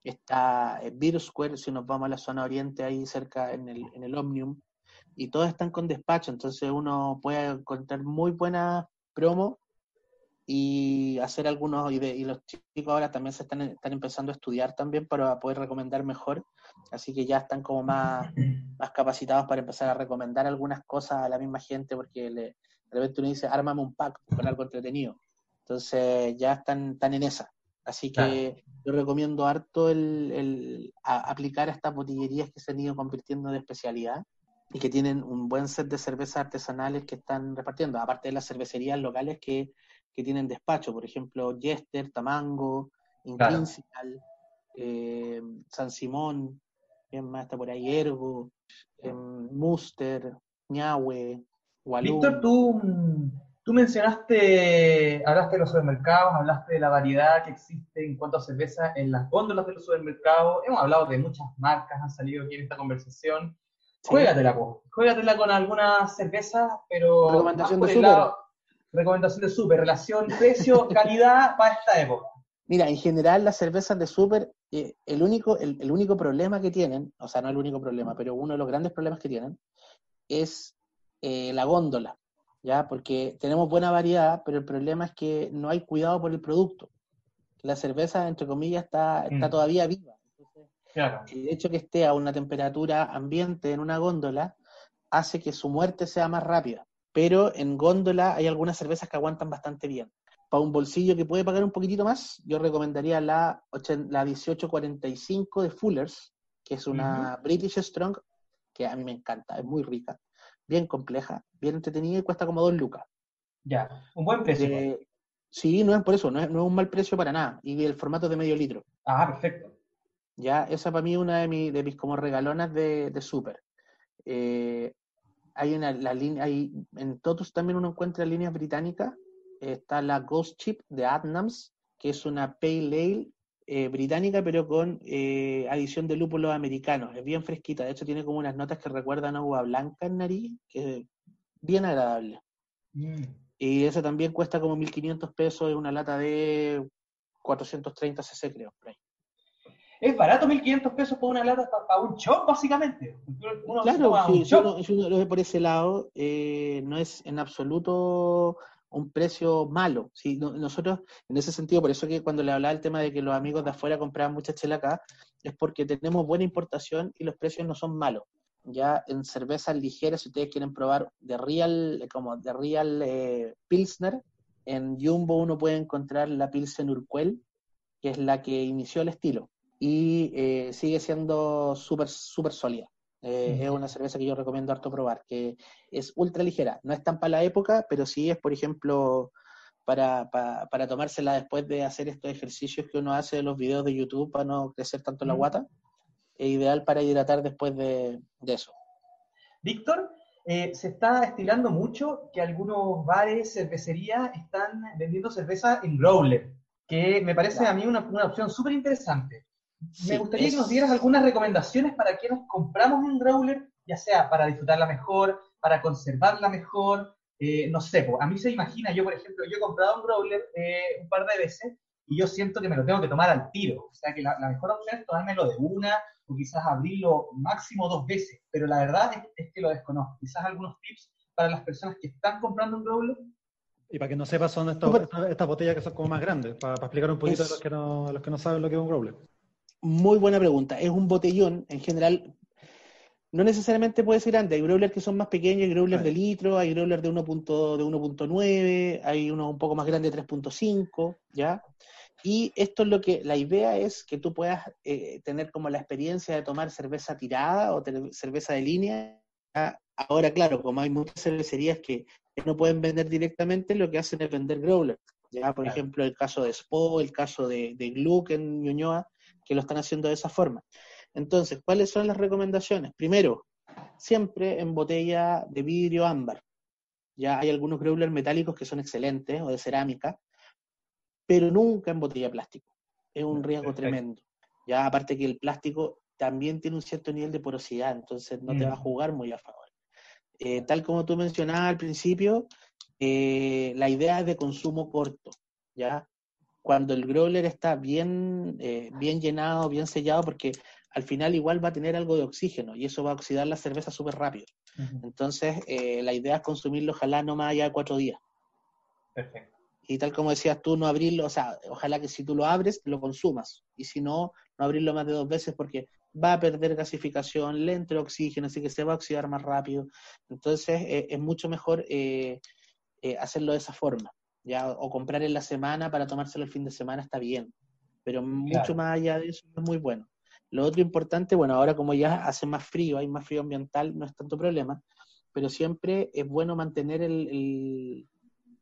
[0.04, 4.16] Beer Square, si nos vamos a la zona oriente, ahí cerca en el, en el
[4.16, 4.60] Omnium,
[5.16, 9.60] y todos están con despacho, entonces uno puede encontrar muy buena promo
[10.46, 15.08] y hacer algunos, y, los chicos ahora también se están, están empezando a estudiar también
[15.08, 16.46] para poder recomendar mejor,
[16.92, 18.34] así que ya están como más,
[18.80, 22.56] más capacitados para empezar a recomendar algunas cosas a la misma gente, porque le, de
[22.92, 25.16] repente uno dice, ármame un pack con algo entretenido,
[25.64, 27.52] entonces ya están, están en esa.
[27.84, 32.96] Así que yo recomiendo harto el, el aplicar a estas botillerías que se han ido
[32.96, 34.24] convirtiendo de especialidad
[34.72, 38.48] y que tienen un buen set de cervezas artesanales que están repartiendo, aparte de las
[38.48, 39.72] cervecerías locales que
[40.14, 42.92] que tienen despacho, por ejemplo, Jester, Tamango,
[43.24, 44.22] Intrinsical,
[44.76, 46.60] eh, San Simón,
[47.10, 47.96] ¿quién más está por ahí?
[47.96, 48.52] Ergo,
[48.98, 50.38] eh, Muster,
[50.70, 51.44] Ñahue,
[51.86, 52.20] Walum.
[52.20, 52.82] Víctor, tú,
[53.64, 58.42] tú mencionaste, hablaste de los supermercados, hablaste de la variedad que existe en cuanto a
[58.42, 62.56] cerveza en las góndolas de los supermercados, hemos hablado de muchas marcas, han salido aquí
[62.56, 63.58] en esta conversación.
[64.04, 64.58] Juégatela,
[64.92, 68.36] juégatela con algunas cervezas, pero Recomendación de lado,
[68.92, 72.28] recomendación de super, relación precio-calidad para esta época.
[72.66, 77.14] Mira, en general las cervezas de super, eh, el, único, el, único problema que tienen,
[77.20, 79.60] o sea, no el único problema, pero uno de los grandes problemas que tienen
[80.30, 80.76] es
[81.22, 82.18] eh, la góndola,
[82.64, 82.88] ¿ya?
[82.88, 86.90] Porque tenemos buena variedad, pero el problema es que no hay cuidado por el producto.
[87.62, 89.52] La cerveza, entre comillas, está, está mm.
[89.52, 90.16] todavía viva.
[90.94, 91.24] claro.
[91.32, 94.56] El hecho que esté a una temperatura ambiente en una góndola
[95.10, 99.50] hace que su muerte sea más rápida pero en góndola hay algunas cervezas que aguantan
[99.50, 100.12] bastante bien.
[100.50, 103.64] Para un bolsillo que puede pagar un poquitito más, yo recomendaría la,
[104.10, 106.34] la 1845 de Fullers,
[106.64, 108.18] que es una British Strong,
[108.74, 110.20] que a mí me encanta, es muy rica,
[110.72, 113.04] bien compleja, bien entretenida y cuesta como dos lucas.
[113.66, 114.68] Ya, un buen precio.
[114.68, 115.06] Eh,
[115.50, 117.60] sí, no es por eso, no es, un mal precio para nada.
[117.62, 118.86] Y el formato de medio litro.
[119.06, 119.78] Ah, perfecto.
[120.38, 123.62] Ya, esa para mí es una de, de mis como regalonas de, de súper.
[124.24, 124.94] Eh,
[125.56, 129.14] hay una la línea, hay, en Totus también uno encuentra líneas británicas.
[129.60, 133.32] Está la Ghost Chip de Adnams, que es una Pale Ale
[133.68, 137.16] eh, británica, pero con eh, adición de lúpulos americanos.
[137.16, 140.18] Es bien fresquita, de hecho tiene como unas notas que recuerdan a agua blanca en
[140.18, 141.06] nariz, que es
[141.62, 142.40] bien agradable.
[142.94, 143.24] Mm.
[143.58, 146.88] Y esa también cuesta como 1.500 pesos, es una lata de
[147.42, 148.98] 430 cc creo, por ahí
[150.02, 153.16] es barato 1.500 pesos por una lata para, un shop, básicamente.
[153.84, 154.56] claro, sí, si
[154.94, 158.58] uno, lo ve por ese lado, eh, no es en absoluto
[158.92, 160.12] un precio malo.
[160.14, 160.38] ¿sí?
[160.38, 163.34] Nosotros, en ese sentido, por eso que cuando le hablaba el tema de que los
[163.34, 165.02] amigos de afuera compraban mucha chela acá,
[165.44, 168.24] es porque tenemos buena importación y los precios no son malos.
[168.64, 174.22] Ya en cervezas ligeras, si ustedes quieren probar de Real, como de Real eh, Pilsner,
[174.66, 177.42] en Jumbo uno puede encontrar la Pilsen Urquell,
[178.00, 179.50] que es la que inició el estilo
[179.82, 182.88] y eh, sigue siendo súper, súper sólida.
[183.22, 185.56] Eh, es una cerveza que yo recomiendo harto probar, que
[185.92, 186.80] es ultra ligera.
[186.84, 189.32] No es tan para la época, pero sí es, por ejemplo,
[189.86, 193.94] para, para, tomársela después de hacer estos ejercicios que uno hace en los videos de
[193.94, 195.68] YouTube para no crecer tanto la guata.
[196.36, 198.74] Es ideal para hidratar después de, eso.
[199.62, 200.12] Víctor,
[200.46, 206.52] eh, se está estilando mucho que algunos bares, cervecerías están vendiendo cerveza en growler,
[206.88, 209.46] que me parece a mí una, una opción súper interesante.
[210.08, 214.46] Me gustaría que nos dieras algunas recomendaciones para quienes compramos un growler, ya sea para
[214.46, 219.44] disfrutarla mejor, para conservarla mejor, eh, no sé, a mí se imagina, yo por ejemplo,
[219.46, 221.76] yo he comprado un growler eh, un par de veces
[222.06, 224.38] y yo siento que me lo tengo que tomar al tiro, o sea que la,
[224.38, 225.96] mejor opción es tomármelo de una
[226.28, 230.18] o quizás abrirlo máximo dos veces, pero la verdad es, que lo desconozco.
[230.20, 233.18] Quizás algunos tips para las personas que están comprando un growler.
[233.90, 237.12] Y para que no sepas, son estas, botellas que son como más grandes, para, explicar
[237.12, 238.88] un poquito a los que, no, a los que no saben lo que es un
[238.88, 239.16] growler.
[239.82, 240.80] Muy buena pregunta.
[240.80, 242.36] Es un botellón, en general,
[243.32, 244.56] no necesariamente puede ser grande.
[244.56, 249.32] Hay growlers que son más pequeños, hay growlers de litro, hay growlers de 1.9, hay
[249.32, 251.64] unos un poco más grandes de 3.5, ¿ya?
[252.24, 255.80] Y esto es lo que, la idea es que tú puedas eh, tener como la
[255.80, 259.22] experiencia de tomar cerveza tirada o cerveza de línea.
[259.96, 262.06] Ahora, claro, como hay muchas cervecerías que,
[262.46, 265.00] no pueden vender directamente, lo que hacen es vender growlers.
[265.32, 269.08] Ya, por ejemplo, el caso de Spo, el caso de, de Gluck en Ñuñoa,
[269.52, 270.64] que lo están haciendo de esa forma.
[271.14, 272.94] Entonces, ¿cuáles son las recomendaciones?
[272.96, 273.48] Primero,
[273.98, 276.42] siempre en botella de vidrio ámbar.
[277.18, 280.18] Ya hay algunos growlers metálicos que son excelentes o de cerámica,
[281.26, 282.78] pero nunca en botella de plástico.
[283.14, 284.22] Es un riesgo tremendo.
[284.66, 288.64] Ya aparte que el plástico también tiene un cierto nivel de porosidad, entonces no te
[288.64, 288.84] va a mm.
[288.84, 289.68] jugar muy a favor.
[290.40, 292.48] Eh, tal como tú mencionabas al principio,
[293.02, 295.32] eh, la idea es de consumo corto,
[295.76, 296.08] ¿ya?
[296.62, 300.52] Cuando el growler está bien, eh, bien llenado, bien sellado, porque
[300.94, 303.56] al final igual va a tener algo de oxígeno y eso va a oxidar la
[303.56, 304.46] cerveza súper rápido.
[305.04, 308.20] Entonces, eh, la idea es consumirlo ojalá no más allá de cuatro días.
[309.14, 309.58] Perfecto.
[309.82, 312.82] Y tal como decías tú, no abrirlo, o sea, ojalá que si tú lo abres,
[312.86, 313.64] lo consumas.
[313.76, 315.90] Y si no, no abrirlo más de dos veces porque
[316.24, 319.88] va a perder gasificación, le entra oxígeno, así que se va a oxidar más rápido.
[320.30, 322.40] Entonces, eh, es mucho mejor eh,
[323.20, 324.12] hacerlo de esa forma.
[324.44, 324.72] ¿Ya?
[324.72, 327.54] O comprar en la semana para tomárselo el fin de semana está bien.
[328.04, 330.08] Pero mucho más allá de eso es muy bueno.
[330.50, 334.06] Lo otro importante, bueno, ahora como ya hace más frío, hay más frío ambiental, no
[334.06, 334.82] es tanto problema,
[335.32, 338.06] pero siempre es bueno mantener el,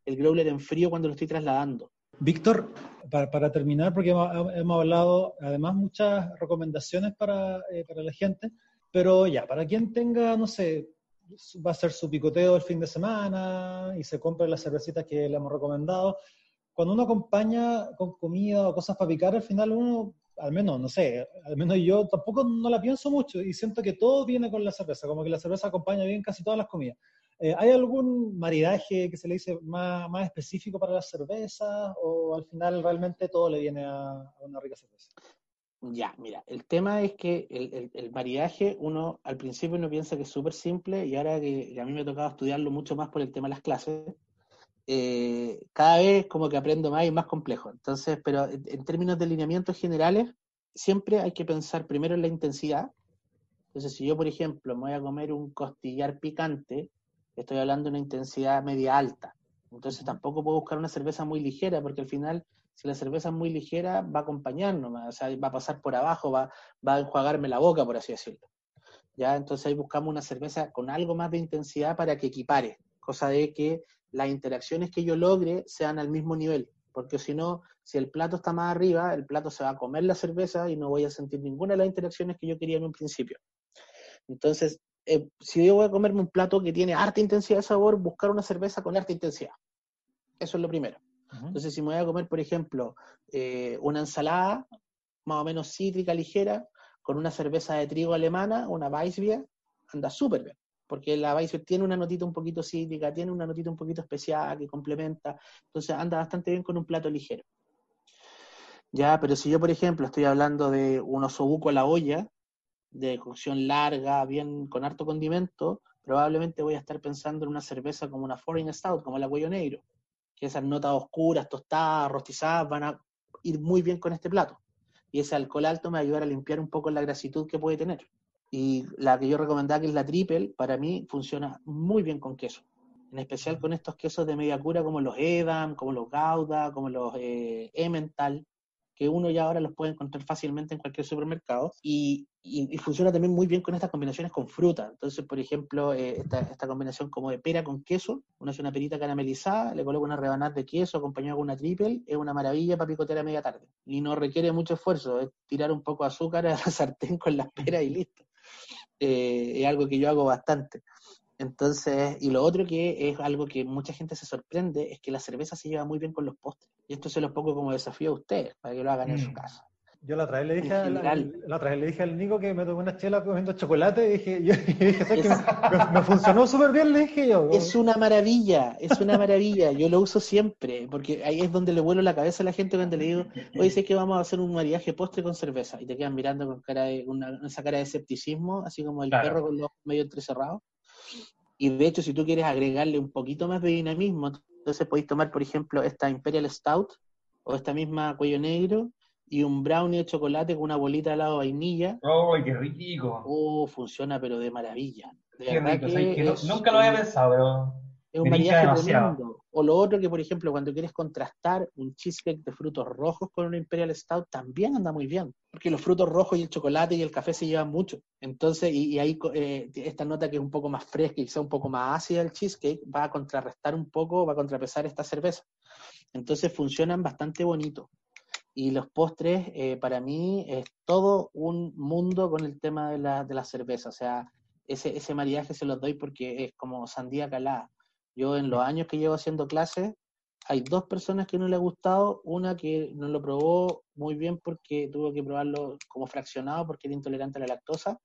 [0.05, 1.91] el, growler en frío cuando lo estoy trasladando.
[2.19, 2.71] Víctor,
[3.09, 8.51] para, terminar, porque hemos, hablado además muchas recomendaciones para, eh, para la gente,
[8.91, 10.89] pero ya, para quien tenga, no sé,
[11.65, 15.29] va a ser su picoteo el fin de semana y se compre las cervecitas que
[15.29, 16.17] le hemos recomendado.
[16.73, 20.87] Cuando uno acompaña con comida o cosas para picar, al final uno al menos, no
[20.87, 24.63] sé, al menos yo tampoco no la pienso mucho y siento que todo viene con
[24.63, 26.97] la cerveza, como que la cerveza acompaña bien casi todas las comidas.
[27.39, 32.35] Eh, ¿Hay algún maridaje que se le dice más, más, específico para las cervezas o
[32.35, 35.09] al final realmente todo le viene a, una rica cerveza?
[35.81, 40.23] Ya, mira, el tema es que el, el, maridaje, uno al principio uno piensa que
[40.23, 43.21] es súper simple y ahora que, a mí me ha tocado estudiarlo mucho más por
[43.21, 44.13] el tema de las clases,
[44.87, 47.69] eh, cada vez como que aprendo más y más complejo.
[47.69, 50.33] Entonces, pero en, términos de lineamientos generales,
[50.75, 52.91] siempre hay que pensar primero en la intensidad.
[53.67, 56.89] Entonces, si yo, por ejemplo, me voy a comer un costillar picante,
[57.37, 59.33] estoy hablando de una intensidad media alta.
[59.71, 62.43] Entonces, tampoco puedo buscar una cerveza muy ligera, porque al final,
[62.79, 65.95] si la cerveza es muy ligera, va a acompañarnos, o sea, va a pasar por
[65.95, 66.49] abajo, va,
[66.87, 68.47] va a enjuagarme la boca, por así decirlo.
[69.17, 69.35] ¿Ya?
[69.35, 73.53] Entonces ahí buscamos una cerveza con algo más de intensidad para que equipare, cosa de
[73.53, 78.09] que las interacciones que yo logre sean al mismo nivel, porque si no, si el
[78.09, 81.03] plato está más arriba, el plato se va a comer la cerveza y no voy
[81.03, 83.39] a sentir ninguna de las interacciones que yo quería en un principio.
[84.29, 87.97] Entonces, eh, si yo voy a comerme un plato que tiene harta intensidad de sabor,
[87.97, 89.51] buscar una cerveza con harta intensidad.
[90.39, 90.97] Eso es lo primero.
[91.31, 92.95] Entonces, si me voy a comer, por ejemplo,
[93.31, 94.67] eh, una ensalada
[95.25, 96.67] más o menos cítrica, ligera,
[97.01, 99.47] con una cerveza de trigo alemana, una Weissbier,
[99.93, 100.57] anda súper bien
[100.89, 104.57] porque la Weiser tiene una notita un poquito cítrica, tiene una notita un poquito especial
[104.57, 107.43] que complementa, entonces anda bastante bien con un plato ligero.
[108.91, 112.27] Ya, pero si yo, por ejemplo, estoy hablando de un osobuco a la olla,
[112.89, 118.09] de cocción larga, bien con harto condimento, probablemente voy a estar pensando en una cerveza
[118.09, 119.83] como una Foreign Stout, como la Cuello Negro,
[120.39, 123.01] que esas notas oscuras, tostadas, rostizadas, van a
[123.43, 124.59] ir muy bien con este plato.
[125.11, 127.59] Y ese alcohol alto me va a ayudar a limpiar un poco la grasitud que
[127.59, 128.07] puede tener.
[128.51, 132.35] Y la que yo recomendaba, que es la triple, para mí funciona muy bien con
[132.35, 132.61] queso.
[133.11, 136.89] En especial con estos quesos de media cura como los Edam, como los Gouda, como
[136.89, 138.45] los eh, Emmental,
[138.99, 141.71] que uno ya ahora los puede encontrar fácilmente en cualquier supermercado.
[141.81, 142.27] Y,
[142.81, 144.89] funciona también muy bien con estas combinaciones con fruta.
[144.91, 148.71] Entonces, por ejemplo, eh, esta, esta, combinación como de pera con queso, uno hace una
[148.71, 152.75] perita caramelizada, le coloca una rebanada de queso acompañado con una triple, es una maravilla
[152.75, 153.67] para picotear a media tarde.
[153.85, 157.37] Y no requiere mucho esfuerzo, es tirar un poco de azúcar a la sartén con
[157.37, 158.25] las peras y listo.
[158.99, 160.83] Eh, es algo que yo hago bastante.
[161.37, 165.21] Entonces, y lo otro que es algo que mucha gente se sorprende es que la
[165.21, 166.78] cerveza se lleva muy bien con los postres.
[166.89, 169.29] Y esto se los pongo como desafío a ustedes, para que lo hagan en su
[169.29, 169.33] mm.
[169.33, 169.69] casa.
[170.01, 172.53] Yo la otra vez le dije, al, la otra vez le dije al Nico que
[172.53, 175.29] me tomé una chela comiendo chocolate y dije, yo, que
[175.93, 177.49] me, funcionó súper bien, le dije yo.
[177.51, 179.71] Es una maravilla, es una maravilla.
[179.71, 182.77] Yo lo uso siempre, porque ahí es donde le vuelo la cabeza a la gente
[182.77, 183.25] cuando le digo,
[183.55, 185.79] oye, sé que vamos a hacer un mariaje postre con cerveza.
[185.81, 189.09] Y te quedan mirando con cara de, una, esa cara de escepticismo, así como el
[189.09, 190.61] perro con los ojos medio entrecerrados.
[191.57, 194.31] Y de hecho, si tú quieres agregarle un poquito más de dinamismo,
[194.69, 196.93] entonces podéis tomar, por ejemplo, esta Imperial Stout
[197.43, 198.91] o esta misma Cuello Negro
[199.25, 201.99] y un brownie de chocolate con una bolita de helado de vainilla.
[202.03, 203.23] ¡Ay, qué rico!
[203.25, 205.11] Oh, funciona pero de maravilla.
[205.39, 207.73] De Qué verdad rico, nunca lo había pensado, pero
[208.11, 209.38] Es un maridaje tremendo.
[209.51, 213.47] O lo otro que, por ejemplo, cuando quieres contrastar un cheesecake de frutos rojos con
[213.47, 215.33] un Imperial Stout, también anda muy bien.
[215.49, 217.99] Porque los frutos rojos y el chocolate y el café se llevan mucho.
[218.21, 221.49] Entonces, y, ahí eh, esta nota que es un poco más fresca y quizá un
[221.49, 225.43] poco más ácida del cheesecake, va a contrarrestar un poco, va a contrapesar esta cerveza.
[226.13, 227.89] Entonces funcionan bastante bonito.
[228.53, 233.23] Y los postres, eh, para mí, es todo un mundo con el tema de la,
[233.23, 233.89] de la cerveza.
[233.89, 234.31] O sea,
[234.67, 237.69] ese, ese maridaje se los doy porque es como sandía calada.
[238.19, 239.93] Yo en los años que llevo haciendo clases,
[240.49, 244.39] hay dos personas que no le ha gustado, una que no lo probó muy bien
[244.39, 247.97] porque tuvo que probarlo como fraccionado porque era intolerante a la lactosa,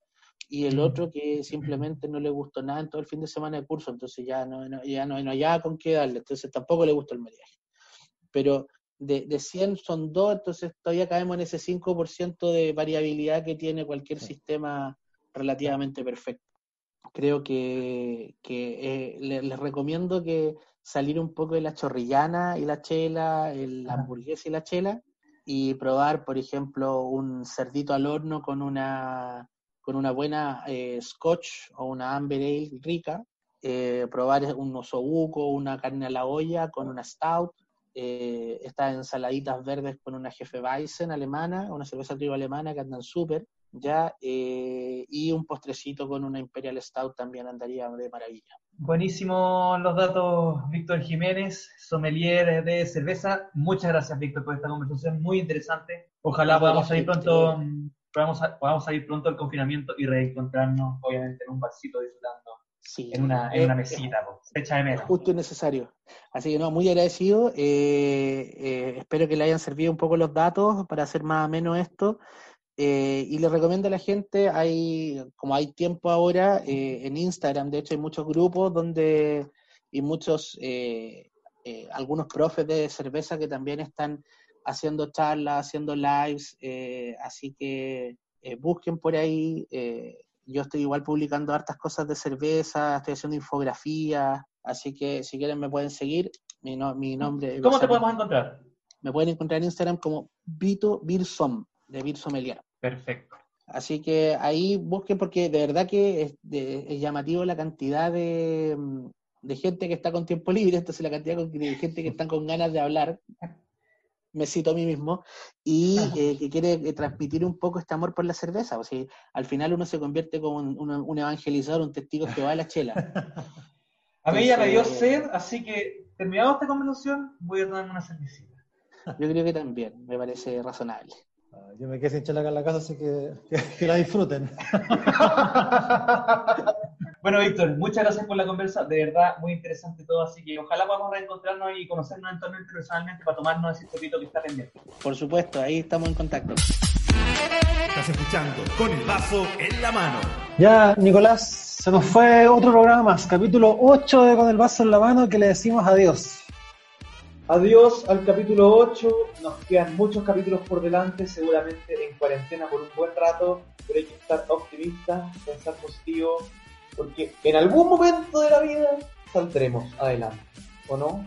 [0.48, 0.80] y el Mm.
[0.80, 3.90] otro que simplemente no le gustó nada en todo el fin de semana de curso,
[3.90, 7.14] entonces ya no, no- ya no, no hallaba con qué darle, entonces tampoco le gustó
[7.14, 7.58] el maridaje.
[8.30, 13.56] Pero de, de 100 son dos, entonces todavía caemos en ese 5% de variabilidad que
[13.56, 14.96] tiene cualquier sistema
[15.32, 16.43] relativamente perfecto
[17.12, 22.64] creo que, que eh, le- les recomiendo que salir un poco de la chorrillana y
[22.64, 24.00] la chela, el Ajá.
[24.00, 25.02] hamburguesa y la chela,
[25.44, 29.48] y probar, por ejemplo, un cerdito al horno con una,
[29.80, 33.22] con una buena eh, scotch o una amber ale rica,
[33.62, 37.52] eh, probar un osobuco, una carne a la olla con una stout,
[37.94, 43.02] eh, estas ensaladitas verdes con una jefe Weizen alemana, una cerveza trigo alemana que andan
[43.02, 43.46] súper,
[43.76, 48.54] ya, eh, y un postrecito con una Imperial Stout también andaría de maravilla.
[48.78, 53.50] buenísimos los datos, Víctor Jiménez, sommelier de cerveza.
[53.54, 56.12] Muchas gracias, Víctor, por esta conversación muy interesante.
[56.22, 57.58] Ojalá podamos salir pronto,
[58.12, 62.50] podamos, podamos salir pronto del confinamiento y reencontrarnos, obviamente, en un barcito disfrutando,
[62.86, 64.38] Sí, en una, en eh, una eh, mesita, po.
[64.42, 65.04] se echa de menos.
[65.06, 65.92] justo y necesario.
[66.32, 67.50] Así que no, muy agradecido.
[67.56, 71.74] eh, eh, espero que le hayan servido un poco los datos para hacer más ameno
[71.76, 72.18] esto.
[72.76, 77.70] Eh, y le recomiendo a la gente, hay, como hay tiempo ahora, eh, en Instagram,
[77.70, 79.48] de hecho hay muchos grupos donde,
[79.92, 81.30] y muchos, eh,
[81.64, 84.24] eh, algunos profes de cerveza que también están
[84.64, 88.16] haciendo charlas, haciendo lives, eh, así que
[88.58, 89.66] busquen por ahí.
[90.46, 95.58] yo estoy igual publicando hartas cosas de cerveza, estoy haciendo infografías, así que si quieren
[95.60, 96.30] me pueden seguir.
[96.60, 98.60] Mi, no- mi nombre ¿Cómo te podemos encontrar?
[99.02, 101.64] me pueden encontrar en Instagram como Vito Birsom,
[101.94, 102.60] de Birsomelier.
[102.80, 103.36] Perfecto.
[103.66, 108.76] Así que ahí busquen porque de verdad que es, de- es llamativo la cantidad de,
[108.78, 109.06] mm,
[109.42, 112.46] de gente que está con tiempo libre, entonces la cantidad de gente que están con
[112.46, 113.20] ganas de hablar,
[114.32, 115.22] me cito a mí mismo,
[115.62, 118.78] y eh, que quiere eh, transmitir un poco este amor por la cerveza.
[118.78, 122.42] O sea, al final uno se convierte como un, un- un evangelizador, un testigo que
[122.42, 122.94] va de la chela.
[124.26, 128.00] A mí ya me dio sed, así que terminado esta conversación, voy a tomarme una
[128.00, 128.54] cervecita.
[129.20, 131.12] Yo creo que también, me parece razonable.
[131.54, 133.94] Ah, Yo me quedé sin chela acá en la casa, así que, que, que la
[133.96, 134.50] disfruten.
[137.24, 140.86] Bueno, Víctor, muchas gracias por la conversa, de verdad, muy interesante todo, así que ojalá
[140.86, 144.78] podamos reencontrarnos y conocernos eventualmente personalmente para tomarnos ese chopito que está pendiente.
[145.02, 146.52] Por supuesto, ahí estamos en contacto.
[146.52, 150.18] Estás escuchando con el vaso en la mano.
[150.58, 154.90] Ya, Nicolás, se nos fue otro programa más, capítulo 8 de Con el Vaso en
[154.90, 156.43] la Mano, que le decimos adiós.
[157.46, 159.10] Adiós al capítulo 8,
[159.42, 164.06] nos quedan muchos capítulos por delante, seguramente en cuarentena por un buen rato, pero hay
[164.06, 166.38] que estar optimista, pensar positivo,
[166.96, 168.88] porque en algún momento de la vida
[169.30, 170.38] saldremos adelante,
[170.88, 171.22] ¿o no?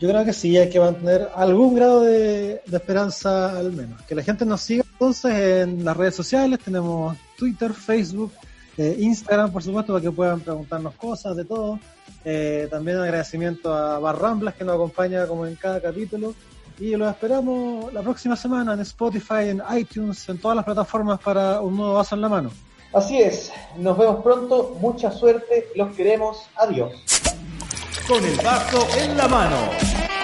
[0.00, 4.02] Yo creo que sí, hay que mantener algún grado de, de esperanza al menos.
[4.02, 8.32] Que la gente nos siga entonces en las redes sociales, tenemos Twitter, Facebook,
[8.78, 11.78] eh, Instagram, por supuesto, para que puedan preguntarnos cosas de todo.
[12.24, 16.34] Eh, también agradecimiento a Barramblas que nos acompaña como en cada capítulo.
[16.78, 21.60] Y los esperamos la próxima semana en Spotify, en iTunes, en todas las plataformas para
[21.60, 22.50] un nuevo vaso en la mano.
[22.92, 26.92] Así es, nos vemos pronto, mucha suerte, los queremos, adiós.
[28.06, 30.17] Con el vaso en la mano.